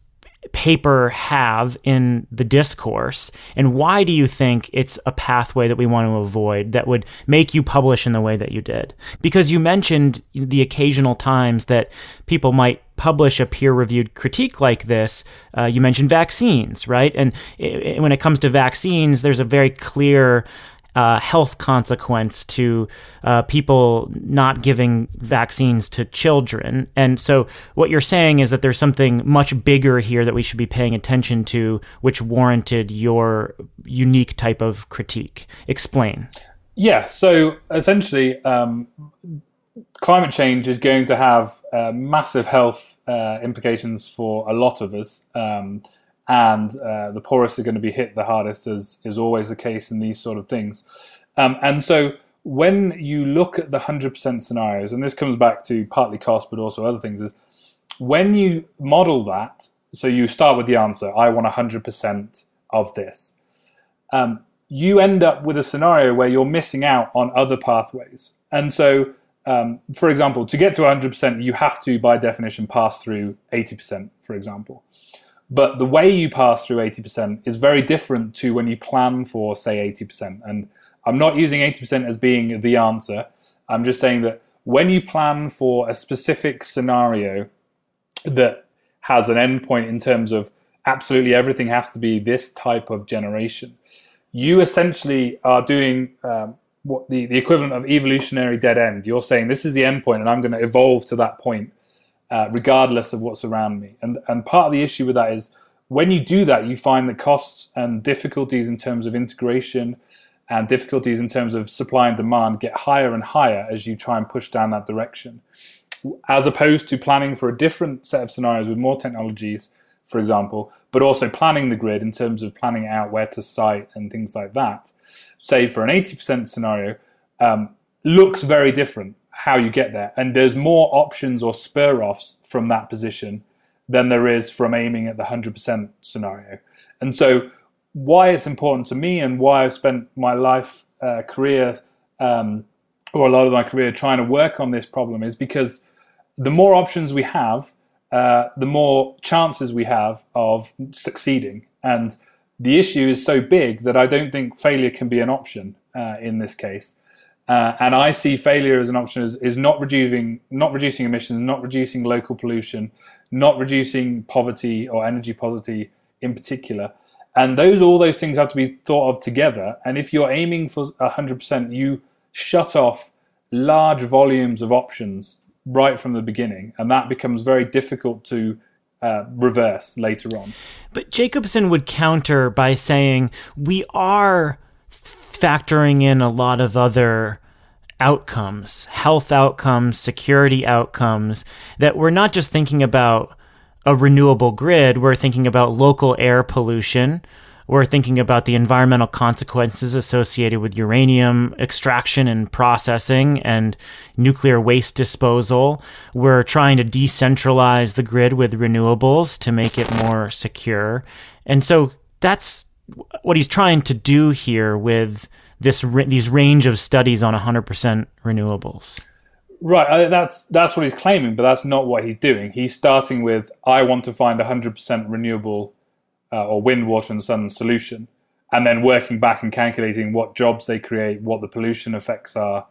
[0.52, 3.30] paper have in the discourse?
[3.56, 7.04] And why do you think it's a pathway that we want to avoid that would
[7.26, 8.94] make you publish in the way that you did?
[9.22, 11.90] Because you mentioned the occasional times that
[12.26, 15.22] people might publish a peer-reviewed critique like this.
[15.56, 17.12] Uh, you mentioned vaccines right?
[17.14, 20.44] And it, when it comes to vaccines there's a very clear
[20.94, 22.88] uh, health consequence to
[23.22, 26.88] uh, people not giving vaccines to children.
[26.96, 30.58] And so, what you're saying is that there's something much bigger here that we should
[30.58, 35.46] be paying attention to, which warranted your unique type of critique.
[35.68, 36.28] Explain.
[36.74, 37.06] Yeah.
[37.06, 38.88] So, essentially, um,
[40.00, 44.94] climate change is going to have uh, massive health uh, implications for a lot of
[44.94, 45.24] us.
[45.34, 45.82] Um,
[46.28, 49.56] and uh, the poorest are going to be hit the hardest, as is always the
[49.56, 50.84] case in these sort of things.
[51.36, 52.12] Um, and so
[52.42, 56.58] when you look at the 100% scenarios, and this comes back to partly cost, but
[56.58, 57.34] also other things, is
[57.98, 63.34] when you model that, so you start with the answer, I want 100% of this,
[64.12, 68.32] um, you end up with a scenario where you're missing out on other pathways.
[68.52, 69.14] And so,
[69.46, 74.10] um, for example, to get to 100%, you have to, by definition, pass through 80%,
[74.20, 74.82] for example.
[75.50, 79.56] But the way you pass through 80% is very different to when you plan for,
[79.56, 80.40] say, 80%.
[80.44, 80.68] And
[81.06, 83.26] I'm not using 80% as being the answer.
[83.68, 87.48] I'm just saying that when you plan for a specific scenario
[88.24, 88.66] that
[89.00, 90.50] has an endpoint in terms of
[90.84, 93.78] absolutely everything has to be this type of generation,
[94.32, 99.06] you essentially are doing um, what the, the equivalent of evolutionary dead end.
[99.06, 101.72] You're saying this is the endpoint, and I'm going to evolve to that point,
[102.30, 103.96] uh, regardless of what's around me.
[104.02, 105.56] And and part of the issue with that is
[105.88, 109.96] when you do that, you find the costs and difficulties in terms of integration
[110.50, 114.16] and difficulties in terms of supply and demand get higher and higher as you try
[114.16, 115.40] and push down that direction.
[116.28, 119.70] As opposed to planning for a different set of scenarios with more technologies,
[120.04, 123.88] for example, but also planning the grid in terms of planning out where to site
[123.94, 124.92] and things like that.
[125.38, 126.96] Say for an 80% scenario,
[127.40, 127.70] um,
[128.04, 130.12] looks very different how you get there.
[130.16, 133.44] And there's more options or spur offs from that position
[133.88, 136.58] than there is from aiming at the 100% scenario.
[137.00, 137.48] And so,
[137.92, 141.78] why it's important to me and why I've spent my life uh, career
[142.18, 142.64] um,
[143.12, 145.84] or a lot of my career trying to work on this problem is because
[146.36, 147.72] the more options we have,
[148.10, 151.64] uh, the more chances we have of succeeding.
[151.82, 152.16] And
[152.58, 156.16] the issue is so big that I don't think failure can be an option uh,
[156.20, 156.96] in this case.
[157.48, 161.40] Uh, and I see failure as an option is, is not reducing not reducing emissions,
[161.40, 162.90] not reducing local pollution,
[163.30, 165.90] not reducing poverty or energy poverty
[166.20, 166.92] in particular.
[167.36, 169.76] And those all those things have to be thought of together.
[169.84, 173.10] And if you're aiming for 100%, you shut off
[173.50, 178.58] large volumes of options right from the beginning, and that becomes very difficult to
[179.02, 180.52] uh, reverse later on.
[180.92, 184.58] But Jacobson would counter by saying we are
[185.40, 187.40] factoring in a lot of other
[188.00, 191.44] outcomes, health outcomes, security outcomes,
[191.78, 193.36] that we're not just thinking about
[193.86, 197.22] a renewable grid, we're thinking about local air pollution.
[197.68, 203.76] We're thinking about the environmental consequences associated with uranium extraction and processing and
[204.16, 205.82] nuclear waste disposal.
[206.14, 211.04] We're trying to decentralize the grid with renewables to make it more secure.
[211.44, 212.64] And so that's
[213.22, 215.28] what he's trying to do here with
[215.60, 219.00] this these range of studies on 100% renewables.
[219.60, 222.52] Right, that's that's what he's claiming, but that's not what he's doing.
[222.52, 225.74] He's starting with I want to find 100% renewable
[226.32, 228.06] uh, or wind, water, and sun solution,
[228.52, 232.66] and then working back and calculating what jobs they create, what the pollution effects are,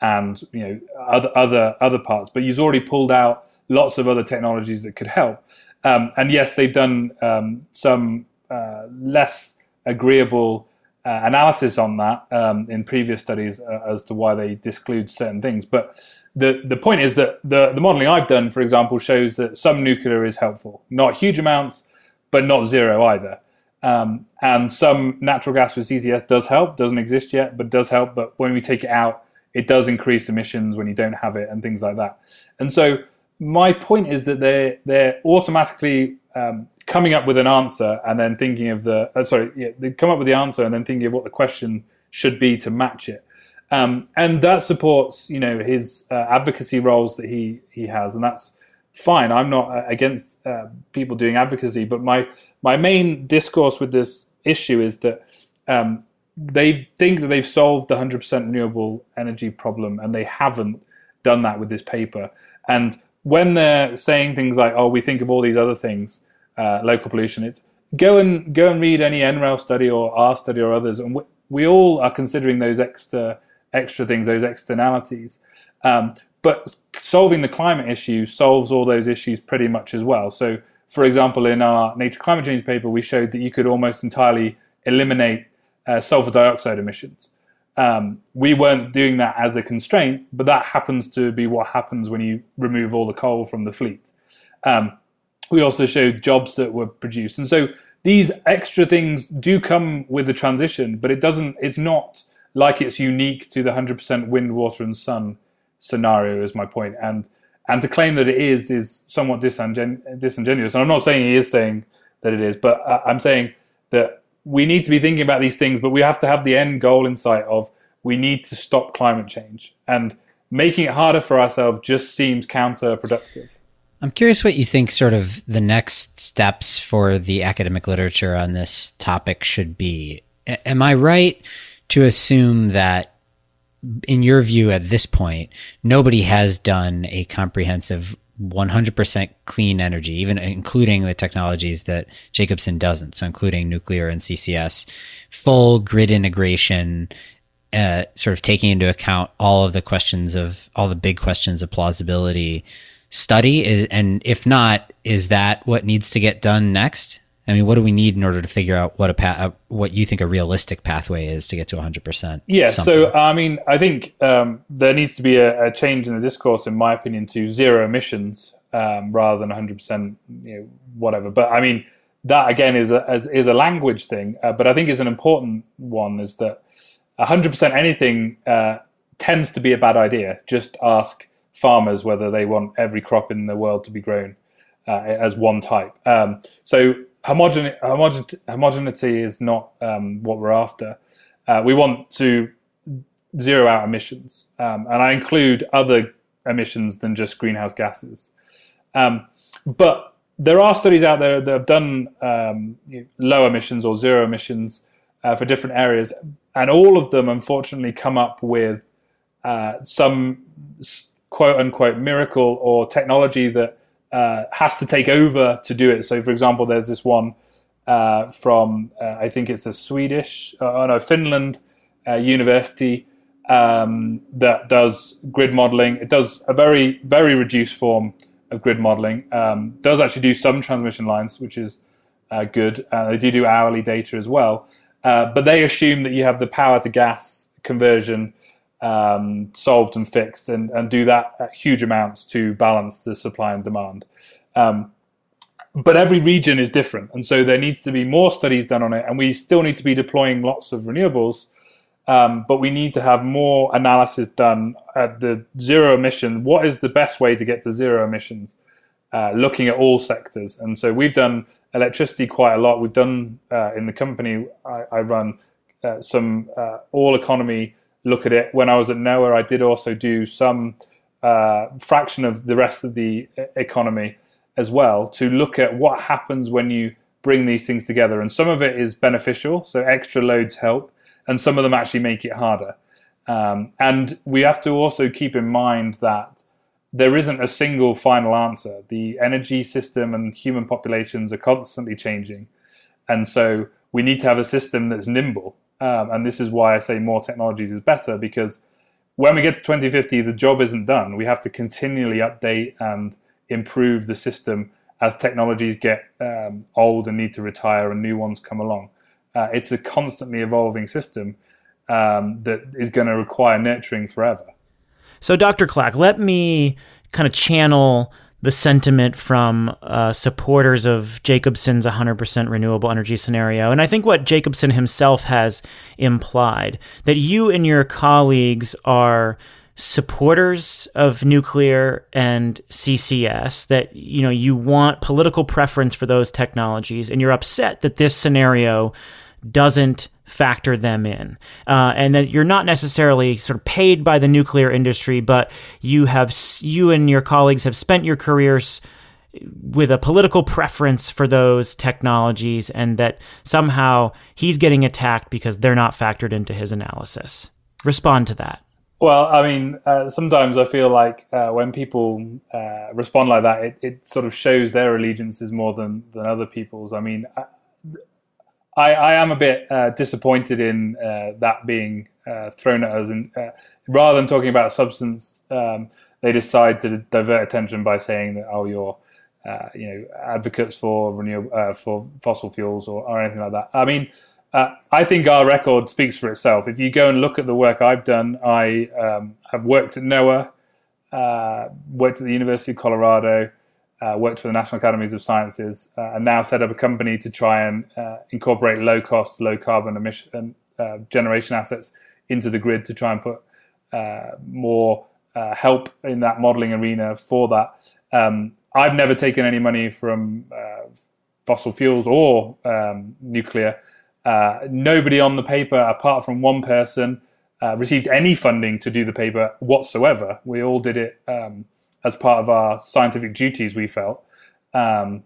[0.00, 2.28] and you know other other other parts.
[2.28, 5.44] But he's already pulled out lots of other technologies that could help.
[5.84, 10.68] Um, and yes, they've done um, some uh, less agreeable
[11.04, 15.42] uh, analysis on that um, in previous studies uh, as to why they disclude certain
[15.42, 15.64] things.
[15.64, 15.98] But
[16.36, 19.82] the the point is that the the modelling I've done, for example, shows that some
[19.82, 21.86] nuclear is helpful, not huge amounts,
[22.30, 23.40] but not zero either.
[23.82, 28.14] Um, and some natural gas with CCS does help, doesn't exist yet, but does help.
[28.14, 29.24] But when we take it out,
[29.54, 32.20] it does increase emissions when you don't have it and things like that.
[32.60, 32.98] And so
[33.40, 38.36] my point is that they're they're automatically um, coming up with an answer and then
[38.36, 41.06] thinking of the uh, sorry yeah, they come up with the answer and then thinking
[41.06, 43.24] of what the question should be to match it.
[43.70, 48.14] Um, and that supports you know his uh, advocacy roles that he he has.
[48.14, 48.52] And that's
[48.92, 49.32] fine.
[49.32, 52.28] I'm not uh, against uh, people doing advocacy but my
[52.60, 55.24] my main discourse with this issue is that
[55.68, 56.04] um,
[56.36, 60.82] they think that they've solved the 100% renewable energy problem and they haven't
[61.22, 62.30] done that with this paper.
[62.68, 66.20] And when they're saying things like oh we think of all these other things
[66.56, 67.44] uh, local pollution.
[67.44, 67.62] It's
[67.96, 71.22] go and go and read any NREL study or our study or others, and we,
[71.48, 73.38] we all are considering those extra
[73.72, 75.38] extra things, those externalities.
[75.84, 80.30] Um, but solving the climate issue solves all those issues pretty much as well.
[80.30, 84.02] So, for example, in our Nature Climate Change paper, we showed that you could almost
[84.02, 85.46] entirely eliminate
[85.86, 87.30] uh, sulfur dioxide emissions.
[87.76, 92.10] Um, we weren't doing that as a constraint, but that happens to be what happens
[92.10, 94.04] when you remove all the coal from the fleet.
[94.64, 94.98] Um,
[95.52, 97.36] we also showed jobs that were produced.
[97.36, 97.68] And so
[98.02, 102.24] these extra things do come with the transition, but it doesn't, it's not
[102.54, 105.36] like it's unique to the 100% wind, water, and sun
[105.78, 106.96] scenario, is my point.
[107.00, 107.28] And
[107.68, 110.74] and to claim that it is is somewhat disingen- disingenuous.
[110.74, 111.84] And I'm not saying he is saying
[112.22, 113.52] that it is, but I'm saying
[113.90, 116.56] that we need to be thinking about these things, but we have to have the
[116.56, 117.70] end goal in sight of
[118.02, 119.76] we need to stop climate change.
[119.86, 120.16] And
[120.50, 123.54] making it harder for ourselves just seems counterproductive.
[124.02, 128.50] I'm curious what you think sort of the next steps for the academic literature on
[128.50, 130.22] this topic should be.
[130.48, 131.40] A- am I right
[131.88, 133.14] to assume that,
[134.08, 135.50] in your view, at this point,
[135.84, 143.14] nobody has done a comprehensive 100% clean energy, even including the technologies that Jacobson doesn't,
[143.14, 144.84] so including nuclear and CCS,
[145.30, 147.08] full grid integration
[147.72, 151.62] uh, sort of taking into account all of the questions of all the big questions
[151.62, 152.64] of plausibility
[153.12, 157.66] study is and if not is that what needs to get done next i mean
[157.66, 160.06] what do we need in order to figure out what a path uh, what you
[160.06, 162.94] think a realistic pathway is to get to 100% yeah something?
[162.94, 166.20] so i mean i think um, there needs to be a, a, change in the
[166.20, 171.52] discourse in my opinion to zero emissions um, rather than 100% you know, whatever but
[171.52, 171.84] i mean
[172.24, 175.64] that again is a, is a language thing uh, but i think is an important
[175.76, 176.62] one is that
[177.18, 178.78] 100% anything uh,
[179.18, 180.40] tends to be a bad idea.
[180.46, 184.36] Just ask farmers whether they want every crop in the world to be grown
[184.88, 185.94] uh, as one type.
[186.06, 186.94] Um, so
[187.24, 190.98] homogen- homogen- homogeneity is not um, what we're after.
[191.46, 192.50] Uh, we want to
[193.40, 196.14] zero out emissions, um, and I include other
[196.46, 198.30] emissions than just greenhouse gases.
[198.94, 199.26] Um,
[199.64, 202.76] but there are studies out there that have done um,
[203.18, 204.86] low emissions or zero emissions
[205.24, 206.12] uh, for different areas,
[206.54, 208.80] and all of them unfortunately come up with
[209.44, 210.42] uh, some
[211.32, 213.78] quote unquote miracle or technology that
[214.12, 216.02] uh, has to take over to do it.
[216.02, 217.34] So, for example, there's this one
[217.86, 221.58] uh, from uh, I think it's a Swedish, uh, oh no, Finland
[222.06, 223.06] uh, university
[223.48, 225.96] um, that does grid modeling.
[225.96, 228.12] It does a very very reduced form
[228.50, 229.24] of grid modeling.
[229.32, 231.78] Um, does actually do some transmission lines, which is
[232.52, 232.86] good.
[232.90, 234.68] they do do hourly data as well.
[235.02, 238.34] Uh, but they assume that you have the power to gas conversion
[238.82, 243.54] um, solved and fixed and, and do that at huge amounts to balance the supply
[243.54, 244.04] and demand.
[244.56, 244.92] Um,
[245.74, 247.10] but every region is different.
[247.14, 249.04] And so there needs to be more studies done on it.
[249.08, 251.46] And we still need to be deploying lots of renewables.
[252.08, 256.44] Um, but we need to have more analysis done at the zero emission.
[256.44, 258.56] What is the best way to get to zero emissions?
[259.12, 260.58] Uh, looking at all sectors.
[260.58, 262.80] And so we've done electricity quite a lot.
[262.80, 265.38] We've done uh, in the company I, I run
[265.84, 267.74] uh, some uh, all economy
[268.04, 268.54] look at it.
[268.54, 270.74] When I was at NOAA, I did also do some
[271.22, 274.16] uh, fraction of the rest of the economy
[274.56, 278.20] as well to look at what happens when you bring these things together.
[278.20, 280.92] And some of it is beneficial, so extra loads help,
[281.28, 282.74] and some of them actually make it harder.
[283.28, 286.42] Um, and we have to also keep in mind that
[286.92, 288.82] there isn't a single final answer.
[288.88, 292.48] The energy system and human populations are constantly changing.
[293.08, 295.56] And so we need to have a system that's nimble.
[295.82, 298.60] Um, and this is why I say more technologies is better because
[299.16, 301.16] when we get to 2050, the job isn't done.
[301.16, 303.16] We have to continually update and
[303.48, 304.70] improve the system
[305.00, 308.90] as technologies get um, old and need to retire and new ones come along.
[309.34, 311.34] Uh, it's a constantly evolving system
[311.88, 314.46] um, that is going to require nurturing forever.
[315.18, 315.66] So, Dr.
[315.66, 316.76] Clack, let me
[317.10, 318.12] kind of channel
[318.42, 323.70] the sentiment from uh, supporters of Jacobson's 100% renewable energy scenario.
[323.70, 325.62] And I think what Jacobson himself has
[325.96, 329.38] implied that you and your colleagues are
[329.74, 337.08] supporters of nuclear and CCS that you know you want political preference for those technologies
[337.08, 338.92] and you're upset that this scenario
[339.50, 341.38] doesn't factor them in.
[341.66, 346.06] Uh, and that you're not necessarily sort of paid by the nuclear industry, but you
[346.06, 348.80] have you and your colleagues have spent your careers
[349.62, 355.74] with a political preference for those technologies, and that somehow he's getting attacked because they're
[355.74, 357.50] not factored into his analysis.
[357.84, 358.62] Respond to that.
[359.00, 363.64] Well, I mean, uh, sometimes I feel like uh, when people uh, respond like that,
[363.64, 366.92] it, it, sort of shows their allegiances more than, than other people's.
[366.92, 367.26] I mean,
[368.76, 373.30] I am a bit uh, disappointed in uh, that being uh, thrown at us, and
[373.36, 373.50] uh,
[373.88, 375.88] rather than talking about substance, um,
[376.22, 378.96] they decide to divert attention by saying that oh, you're
[379.44, 383.70] uh, you know advocates for renewable uh, for fossil fuels or, or anything like that.
[383.74, 384.10] I mean.
[384.54, 386.68] I think our record speaks for itself.
[386.68, 390.02] If you go and look at the work I've done, I um, have worked at
[390.02, 390.50] NOAA,
[391.90, 393.50] worked at the University of Colorado,
[394.02, 397.16] uh, worked for the National Academies of Sciences, uh, and now set up a company
[397.16, 401.92] to try and uh, incorporate low cost, low carbon emission uh, generation assets
[402.28, 403.40] into the grid to try and put
[403.92, 407.74] uh, more uh, help in that modeling arena for that.
[408.12, 410.46] Um, I've never taken any money from
[411.46, 413.78] fossil fuels or um, nuclear.
[414.70, 417.20] nobody on the paper, apart from one person,
[417.76, 420.40] received any funding to do the paper whatsoever.
[420.44, 421.20] We all did it.
[421.28, 421.66] Um,
[422.04, 424.24] as part of our scientific duties, we felt.
[424.74, 425.22] Um,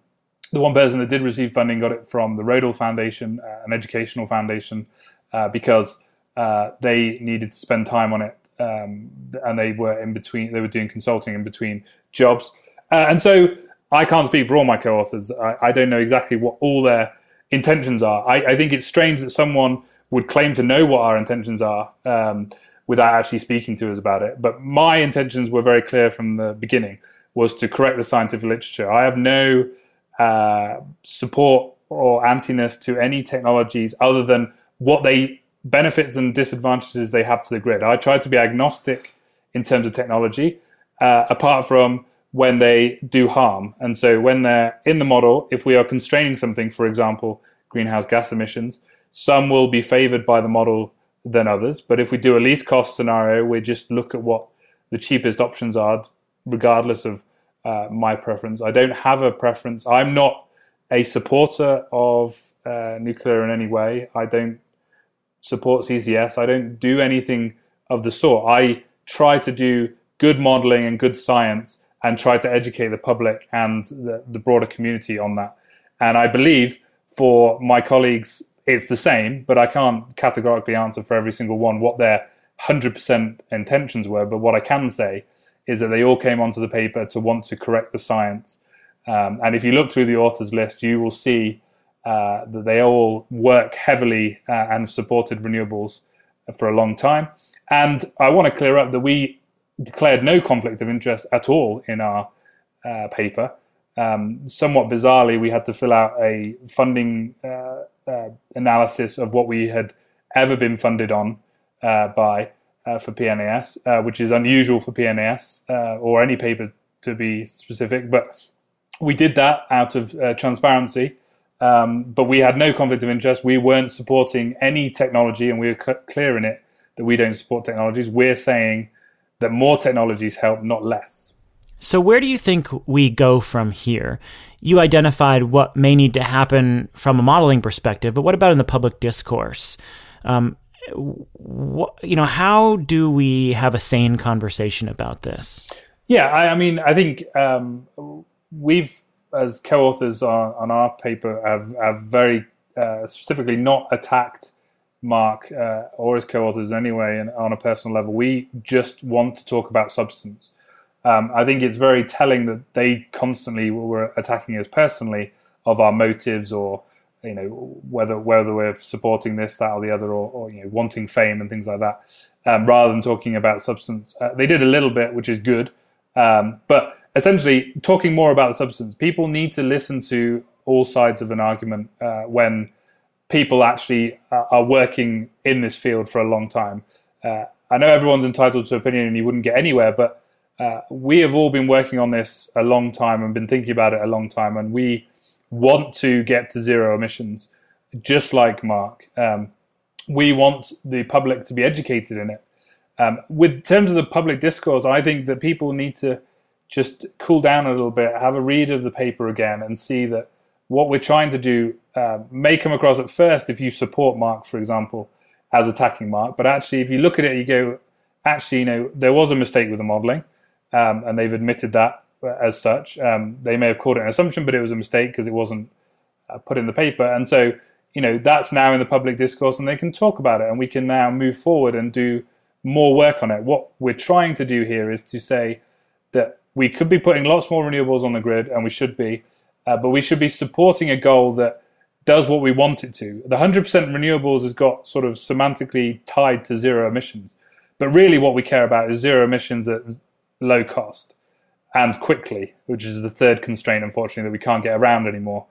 [0.52, 3.72] the one person that did receive funding got it from the Rodel Foundation, uh, an
[3.72, 4.86] educational foundation,
[5.32, 6.00] uh, because
[6.36, 9.10] uh, they needed to spend time on it, um,
[9.44, 10.52] and they were in between.
[10.52, 12.52] They were doing consulting in between jobs,
[12.92, 13.48] uh, and so
[13.90, 15.30] I can't speak for all my co-authors.
[15.30, 17.12] I, I, don't know exactly what all their
[17.50, 18.26] intentions are.
[18.28, 21.92] I, I think it's strange that someone would claim to know what our intentions are
[22.04, 22.50] um,
[22.86, 24.40] without actually speaking to us about it.
[24.40, 26.98] But my intentions were very clear from the beginning
[27.34, 28.90] was to correct the scientific literature.
[28.90, 29.68] I have no
[30.18, 37.22] uh, support or antiness to any technologies other than what they benefits and disadvantages they
[37.22, 37.82] have to the grid.
[37.82, 39.14] I try to be agnostic
[39.52, 40.58] in terms of technology,
[41.00, 43.74] uh, apart from when they do harm.
[43.80, 48.06] And so when they're in the model, if we are constraining something, for example, greenhouse
[48.06, 48.80] gas emissions,
[49.10, 50.92] some will be favored by the model
[51.26, 51.80] than others.
[51.80, 54.46] But if we do a least cost scenario, we just look at what
[54.90, 56.04] the cheapest options are,
[56.46, 57.22] regardless of
[57.64, 58.62] uh, my preference.
[58.62, 59.86] I don't have a preference.
[59.86, 60.46] I'm not
[60.92, 64.08] a supporter of uh, nuclear in any way.
[64.14, 64.60] I don't
[65.40, 66.38] support CCS.
[66.38, 67.54] I don't do anything
[67.90, 68.48] of the sort.
[68.48, 73.48] I try to do good modeling and good science and try to educate the public
[73.52, 75.56] and the, the broader community on that.
[76.00, 76.78] And I believe
[77.16, 81.80] for my colleagues, it's the same, but I can't categorically answer for every single one
[81.80, 82.28] what their
[82.62, 84.26] 100% intentions were.
[84.26, 85.24] But what I can say
[85.66, 88.58] is that they all came onto the paper to want to correct the science.
[89.06, 91.62] Um, and if you look through the authors list, you will see
[92.04, 96.00] uh, that they all work heavily uh, and supported renewables
[96.56, 97.28] for a long time.
[97.70, 99.40] And I want to clear up that we
[99.82, 102.28] declared no conflict of interest at all in our
[102.84, 103.52] uh, paper.
[103.96, 109.46] Um, somewhat bizarrely, we had to fill out a funding uh, uh, analysis of what
[109.46, 109.92] we had
[110.34, 111.38] ever been funded on
[111.82, 112.50] uh, by
[112.86, 115.62] uh, for PNAS, uh, which is unusual for PNAS
[116.00, 118.10] or any paper to be specific.
[118.10, 118.48] But
[119.00, 121.16] we did that out of transparency.
[121.60, 123.44] Um, but we had no conflict of interest.
[123.44, 126.62] We weren't supporting any technology, and we were cl- clear in it
[126.96, 128.10] that we don't support technologies.
[128.10, 128.90] We're saying
[129.40, 131.32] that more technologies help, not less.
[131.78, 134.18] So, where do you think we go from here?
[134.60, 138.58] You identified what may need to happen from a modeling perspective, but what about in
[138.58, 139.76] the public discourse?
[140.24, 140.56] Um,
[140.88, 145.60] you know, how do we have a sane conversation about this?
[146.06, 147.86] Yeah, I, I mean, I think um,
[148.52, 149.02] we've,
[149.36, 152.46] as co-authors on, on, our paper, have, have very
[152.76, 154.52] uh, specifically not attacked
[155.02, 159.44] Mark uh, or his co-authors anyway, and on a personal level, we just want to
[159.44, 160.50] talk about substance.
[161.06, 165.32] Um, I think it's very telling that they constantly were attacking us personally
[165.64, 166.82] of our motives or
[167.22, 167.48] you know
[167.88, 171.40] whether whether we're supporting this, that, or the other, or, or you know wanting fame
[171.40, 172.00] and things like that,
[172.44, 174.16] um, rather than talking about substance.
[174.20, 175.70] Uh, they did a little bit, which is good,
[176.16, 178.96] um, but essentially talking more about the substance.
[178.96, 182.68] People need to listen to all sides of an argument uh, when
[183.28, 186.82] people actually uh, are working in this field for a long time.
[187.22, 190.22] Uh, I know everyone's entitled to opinion and you wouldn't get anywhere, but
[190.58, 193.92] uh, we have all been working on this a long time and been thinking about
[193.92, 195.06] it a long time, and we
[195.50, 197.50] want to get to zero emissions,
[198.00, 199.08] just like Mark.
[199.16, 199.52] Um,
[200.08, 202.42] we want the public to be educated in it.
[202.98, 206.20] Um, with terms of the public discourse, I think that people need to
[206.68, 210.06] just cool down a little bit, have a read of the paper again, and see
[210.06, 210.30] that
[210.68, 214.46] what we're trying to do uh, may come across at first if you support Mark,
[214.46, 215.10] for example,
[215.52, 216.36] as attacking Mark.
[216.36, 217.78] But actually, if you look at it, you go,
[218.24, 220.24] actually, you know, there was a mistake with the modeling,
[220.76, 222.04] um, and they've admitted that
[222.40, 222.98] as such.
[222.98, 225.32] Um, they may have called it an assumption, but it was a mistake because it
[225.32, 225.70] wasn't
[226.28, 227.04] uh, put in the paper.
[227.04, 227.52] And so,
[227.94, 230.58] you know, that's now in the public discourse, and they can talk about it, and
[230.58, 232.22] we can now move forward and do
[232.62, 233.42] more work on it.
[233.42, 235.60] What we're trying to do here is to say
[236.12, 239.22] that we could be putting lots more renewables on the grid, and we should be,
[239.66, 241.62] uh, but we should be supporting a goal that
[242.04, 243.22] does what we want it to.
[243.26, 247.34] The 100% renewables has got sort of semantically tied to zero emissions.
[247.78, 249.82] But really, what we care about is zero emissions at
[250.40, 251.14] low cost
[251.74, 255.46] and quickly, which is the third constraint, unfortunately, that we can't get around anymore.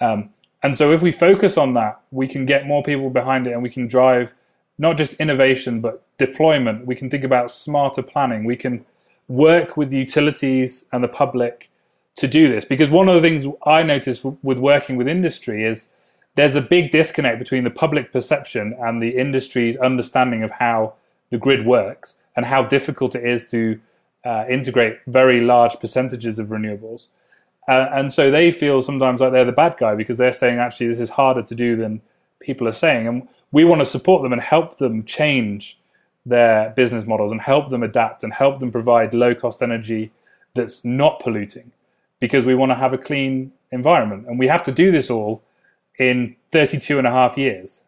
[0.00, 0.30] Um,
[0.62, 3.62] and so, if we focus on that, we can get more people behind it and
[3.62, 4.34] we can drive
[4.78, 6.86] not just innovation, but deployment.
[6.86, 8.44] We can think about smarter planning.
[8.44, 8.84] We can
[9.28, 11.70] work with utilities and the public
[12.16, 12.64] to do this.
[12.64, 15.90] Because one of the things I notice with working with industry is
[16.34, 20.94] there's a big disconnect between the public perception and the industry's understanding of how
[21.30, 23.80] the grid works and how difficult it is to
[24.24, 27.08] uh, integrate very large percentages of renewables.
[27.68, 30.88] Uh, and so they feel sometimes like they're the bad guy because they're saying actually
[30.88, 32.00] this is harder to do than
[32.40, 33.06] people are saying.
[33.06, 35.78] And we want to support them and help them change
[36.24, 40.10] their business models and help them adapt and help them provide low cost energy
[40.54, 41.70] that's not polluting
[42.20, 44.26] because we want to have a clean environment.
[44.26, 45.42] And we have to do this all
[45.98, 47.82] in 32 and a half years,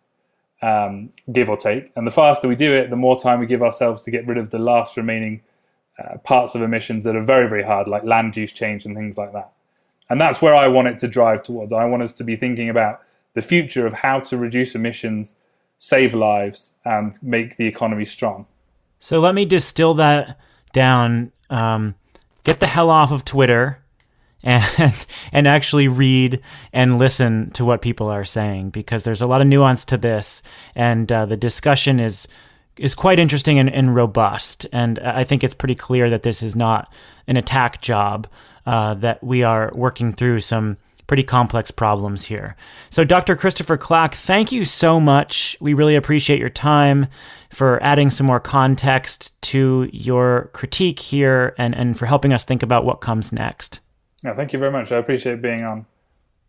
[0.62, 1.90] um, give or take.
[1.96, 4.38] And the faster we do it, the more time we give ourselves to get rid
[4.38, 5.42] of the last remaining
[6.00, 9.16] uh, parts of emissions that are very, very hard, like land use change and things
[9.16, 9.52] like that.
[10.08, 11.72] And that's where I want it to drive towards.
[11.72, 13.00] I want us to be thinking about
[13.34, 15.36] the future of how to reduce emissions
[15.80, 18.46] save lives, and make the economy strong.
[19.00, 20.38] So let me distill that
[20.72, 21.32] down.
[21.48, 21.94] Um,
[22.44, 23.82] get the hell off of Twitter
[24.42, 26.40] and and actually read
[26.72, 30.42] and listen to what people are saying because there's a lot of nuance to this
[30.74, 32.28] and uh, the discussion is
[32.80, 36.56] is quite interesting and, and, robust and I think it's pretty clear that this is
[36.56, 36.90] not
[37.26, 38.26] an attack job
[38.66, 40.76] uh, that we are working through some
[41.06, 42.54] pretty complex problems here.
[42.88, 43.34] So, Dr.
[43.34, 45.56] Christopher Clack, thank you so much.
[45.60, 47.08] We really appreciate your time
[47.50, 52.62] for adding some more context to your critique here and, and for helping us think
[52.62, 53.80] about what comes next.
[54.22, 54.92] Yeah, thank you very much.
[54.92, 55.84] I appreciate being on.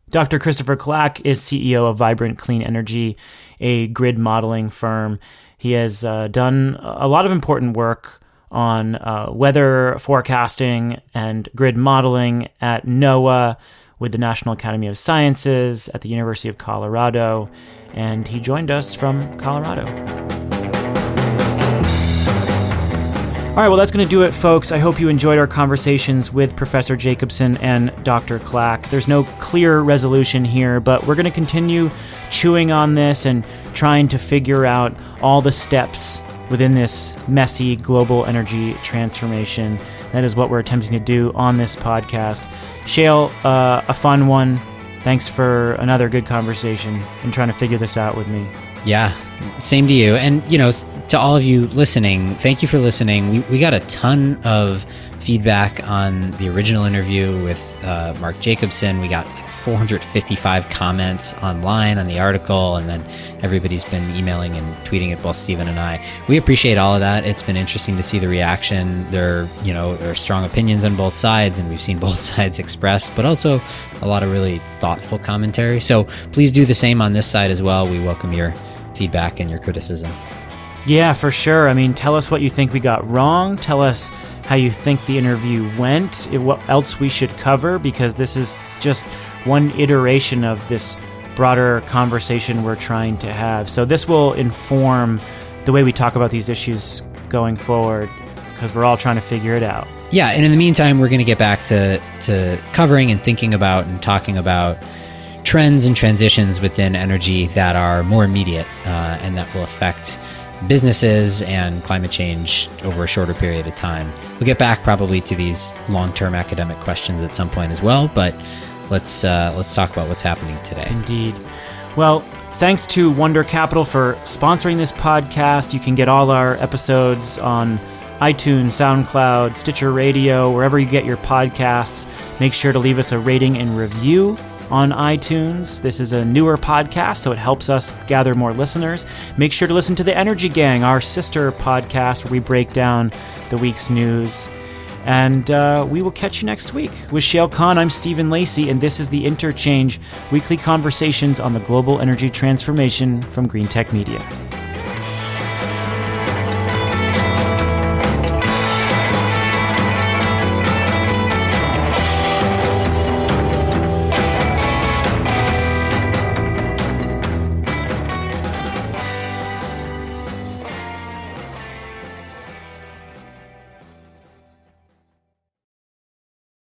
[0.09, 0.37] Dr.
[0.37, 3.17] Christopher Clack is CEO of Vibrant Clean Energy,
[3.59, 5.19] a grid modeling firm.
[5.61, 11.77] He has uh, done a lot of important work on uh, weather forecasting and grid
[11.77, 13.57] modeling at NOAA
[13.99, 17.47] with the National Academy of Sciences at the University of Colorado,
[17.93, 20.30] and he joined us from Colorado.
[23.51, 24.71] All right, well, that's going to do it, folks.
[24.71, 28.39] I hope you enjoyed our conversations with Professor Jacobson and Dr.
[28.39, 28.89] Clack.
[28.89, 31.89] There's no clear resolution here, but we're going to continue
[32.29, 33.43] chewing on this and
[33.73, 39.77] trying to figure out all the steps within this messy global energy transformation.
[40.13, 42.49] That is what we're attempting to do on this podcast.
[42.85, 44.61] Shayle, uh, a fun one.
[45.03, 48.49] Thanks for another good conversation and trying to figure this out with me.
[48.85, 49.13] Yeah,
[49.59, 50.15] same to you.
[50.15, 53.29] And, you know, to all of you listening, thank you for listening.
[53.29, 54.85] We, we got a ton of
[55.19, 58.99] feedback on the original interview with uh, Mark Jacobson.
[58.99, 63.03] We got like 455 comments online on the article, and then
[63.43, 66.03] everybody's been emailing and tweeting at both Stephen and I.
[66.27, 67.25] We appreciate all of that.
[67.25, 69.09] It's been interesting to see the reaction.
[69.11, 72.57] There, you know, there are strong opinions on both sides, and we've seen both sides
[72.57, 73.61] expressed, but also
[74.01, 75.79] a lot of really thoughtful commentary.
[75.79, 77.87] So please do the same on this side as well.
[77.87, 78.53] We welcome your
[78.95, 80.11] feedback and your criticism.
[80.85, 81.69] Yeah, for sure.
[81.69, 83.57] I mean, tell us what you think we got wrong.
[83.57, 84.09] Tell us
[84.43, 89.03] how you think the interview went, what else we should cover, because this is just
[89.45, 90.95] one iteration of this
[91.35, 93.69] broader conversation we're trying to have.
[93.69, 95.21] So, this will inform
[95.65, 98.09] the way we talk about these issues going forward,
[98.53, 99.87] because we're all trying to figure it out.
[100.11, 103.53] Yeah, and in the meantime, we're going to get back to, to covering and thinking
[103.53, 104.77] about and talking about
[105.43, 110.19] trends and transitions within energy that are more immediate uh, and that will affect
[110.67, 114.11] businesses and climate change over a shorter period of time.
[114.33, 118.35] We'll get back probably to these long-term academic questions at some point as well, but
[118.89, 120.87] let's uh, let's talk about what's happening today.
[120.89, 121.35] Indeed.
[121.95, 122.19] Well,
[122.53, 125.73] thanks to Wunder Capital for sponsoring this podcast.
[125.73, 127.79] You can get all our episodes on
[128.19, 132.05] iTunes, SoundCloud, Stitcher Radio, wherever you get your podcasts.
[132.39, 134.37] Make sure to leave us a rating and review
[134.71, 135.81] on iTunes.
[135.81, 139.05] This is a newer podcast, so it helps us gather more listeners.
[139.37, 143.11] Make sure to listen to The Energy Gang, our sister podcast, where we break down
[143.49, 144.49] the week's news.
[145.03, 146.91] And uh, we will catch you next week.
[147.11, 149.99] With Shayle Kann, I'm Stephen Lacey, and this is The Interchange
[150.31, 154.19] weekly conversations on the global energy transformation from Greentech Media.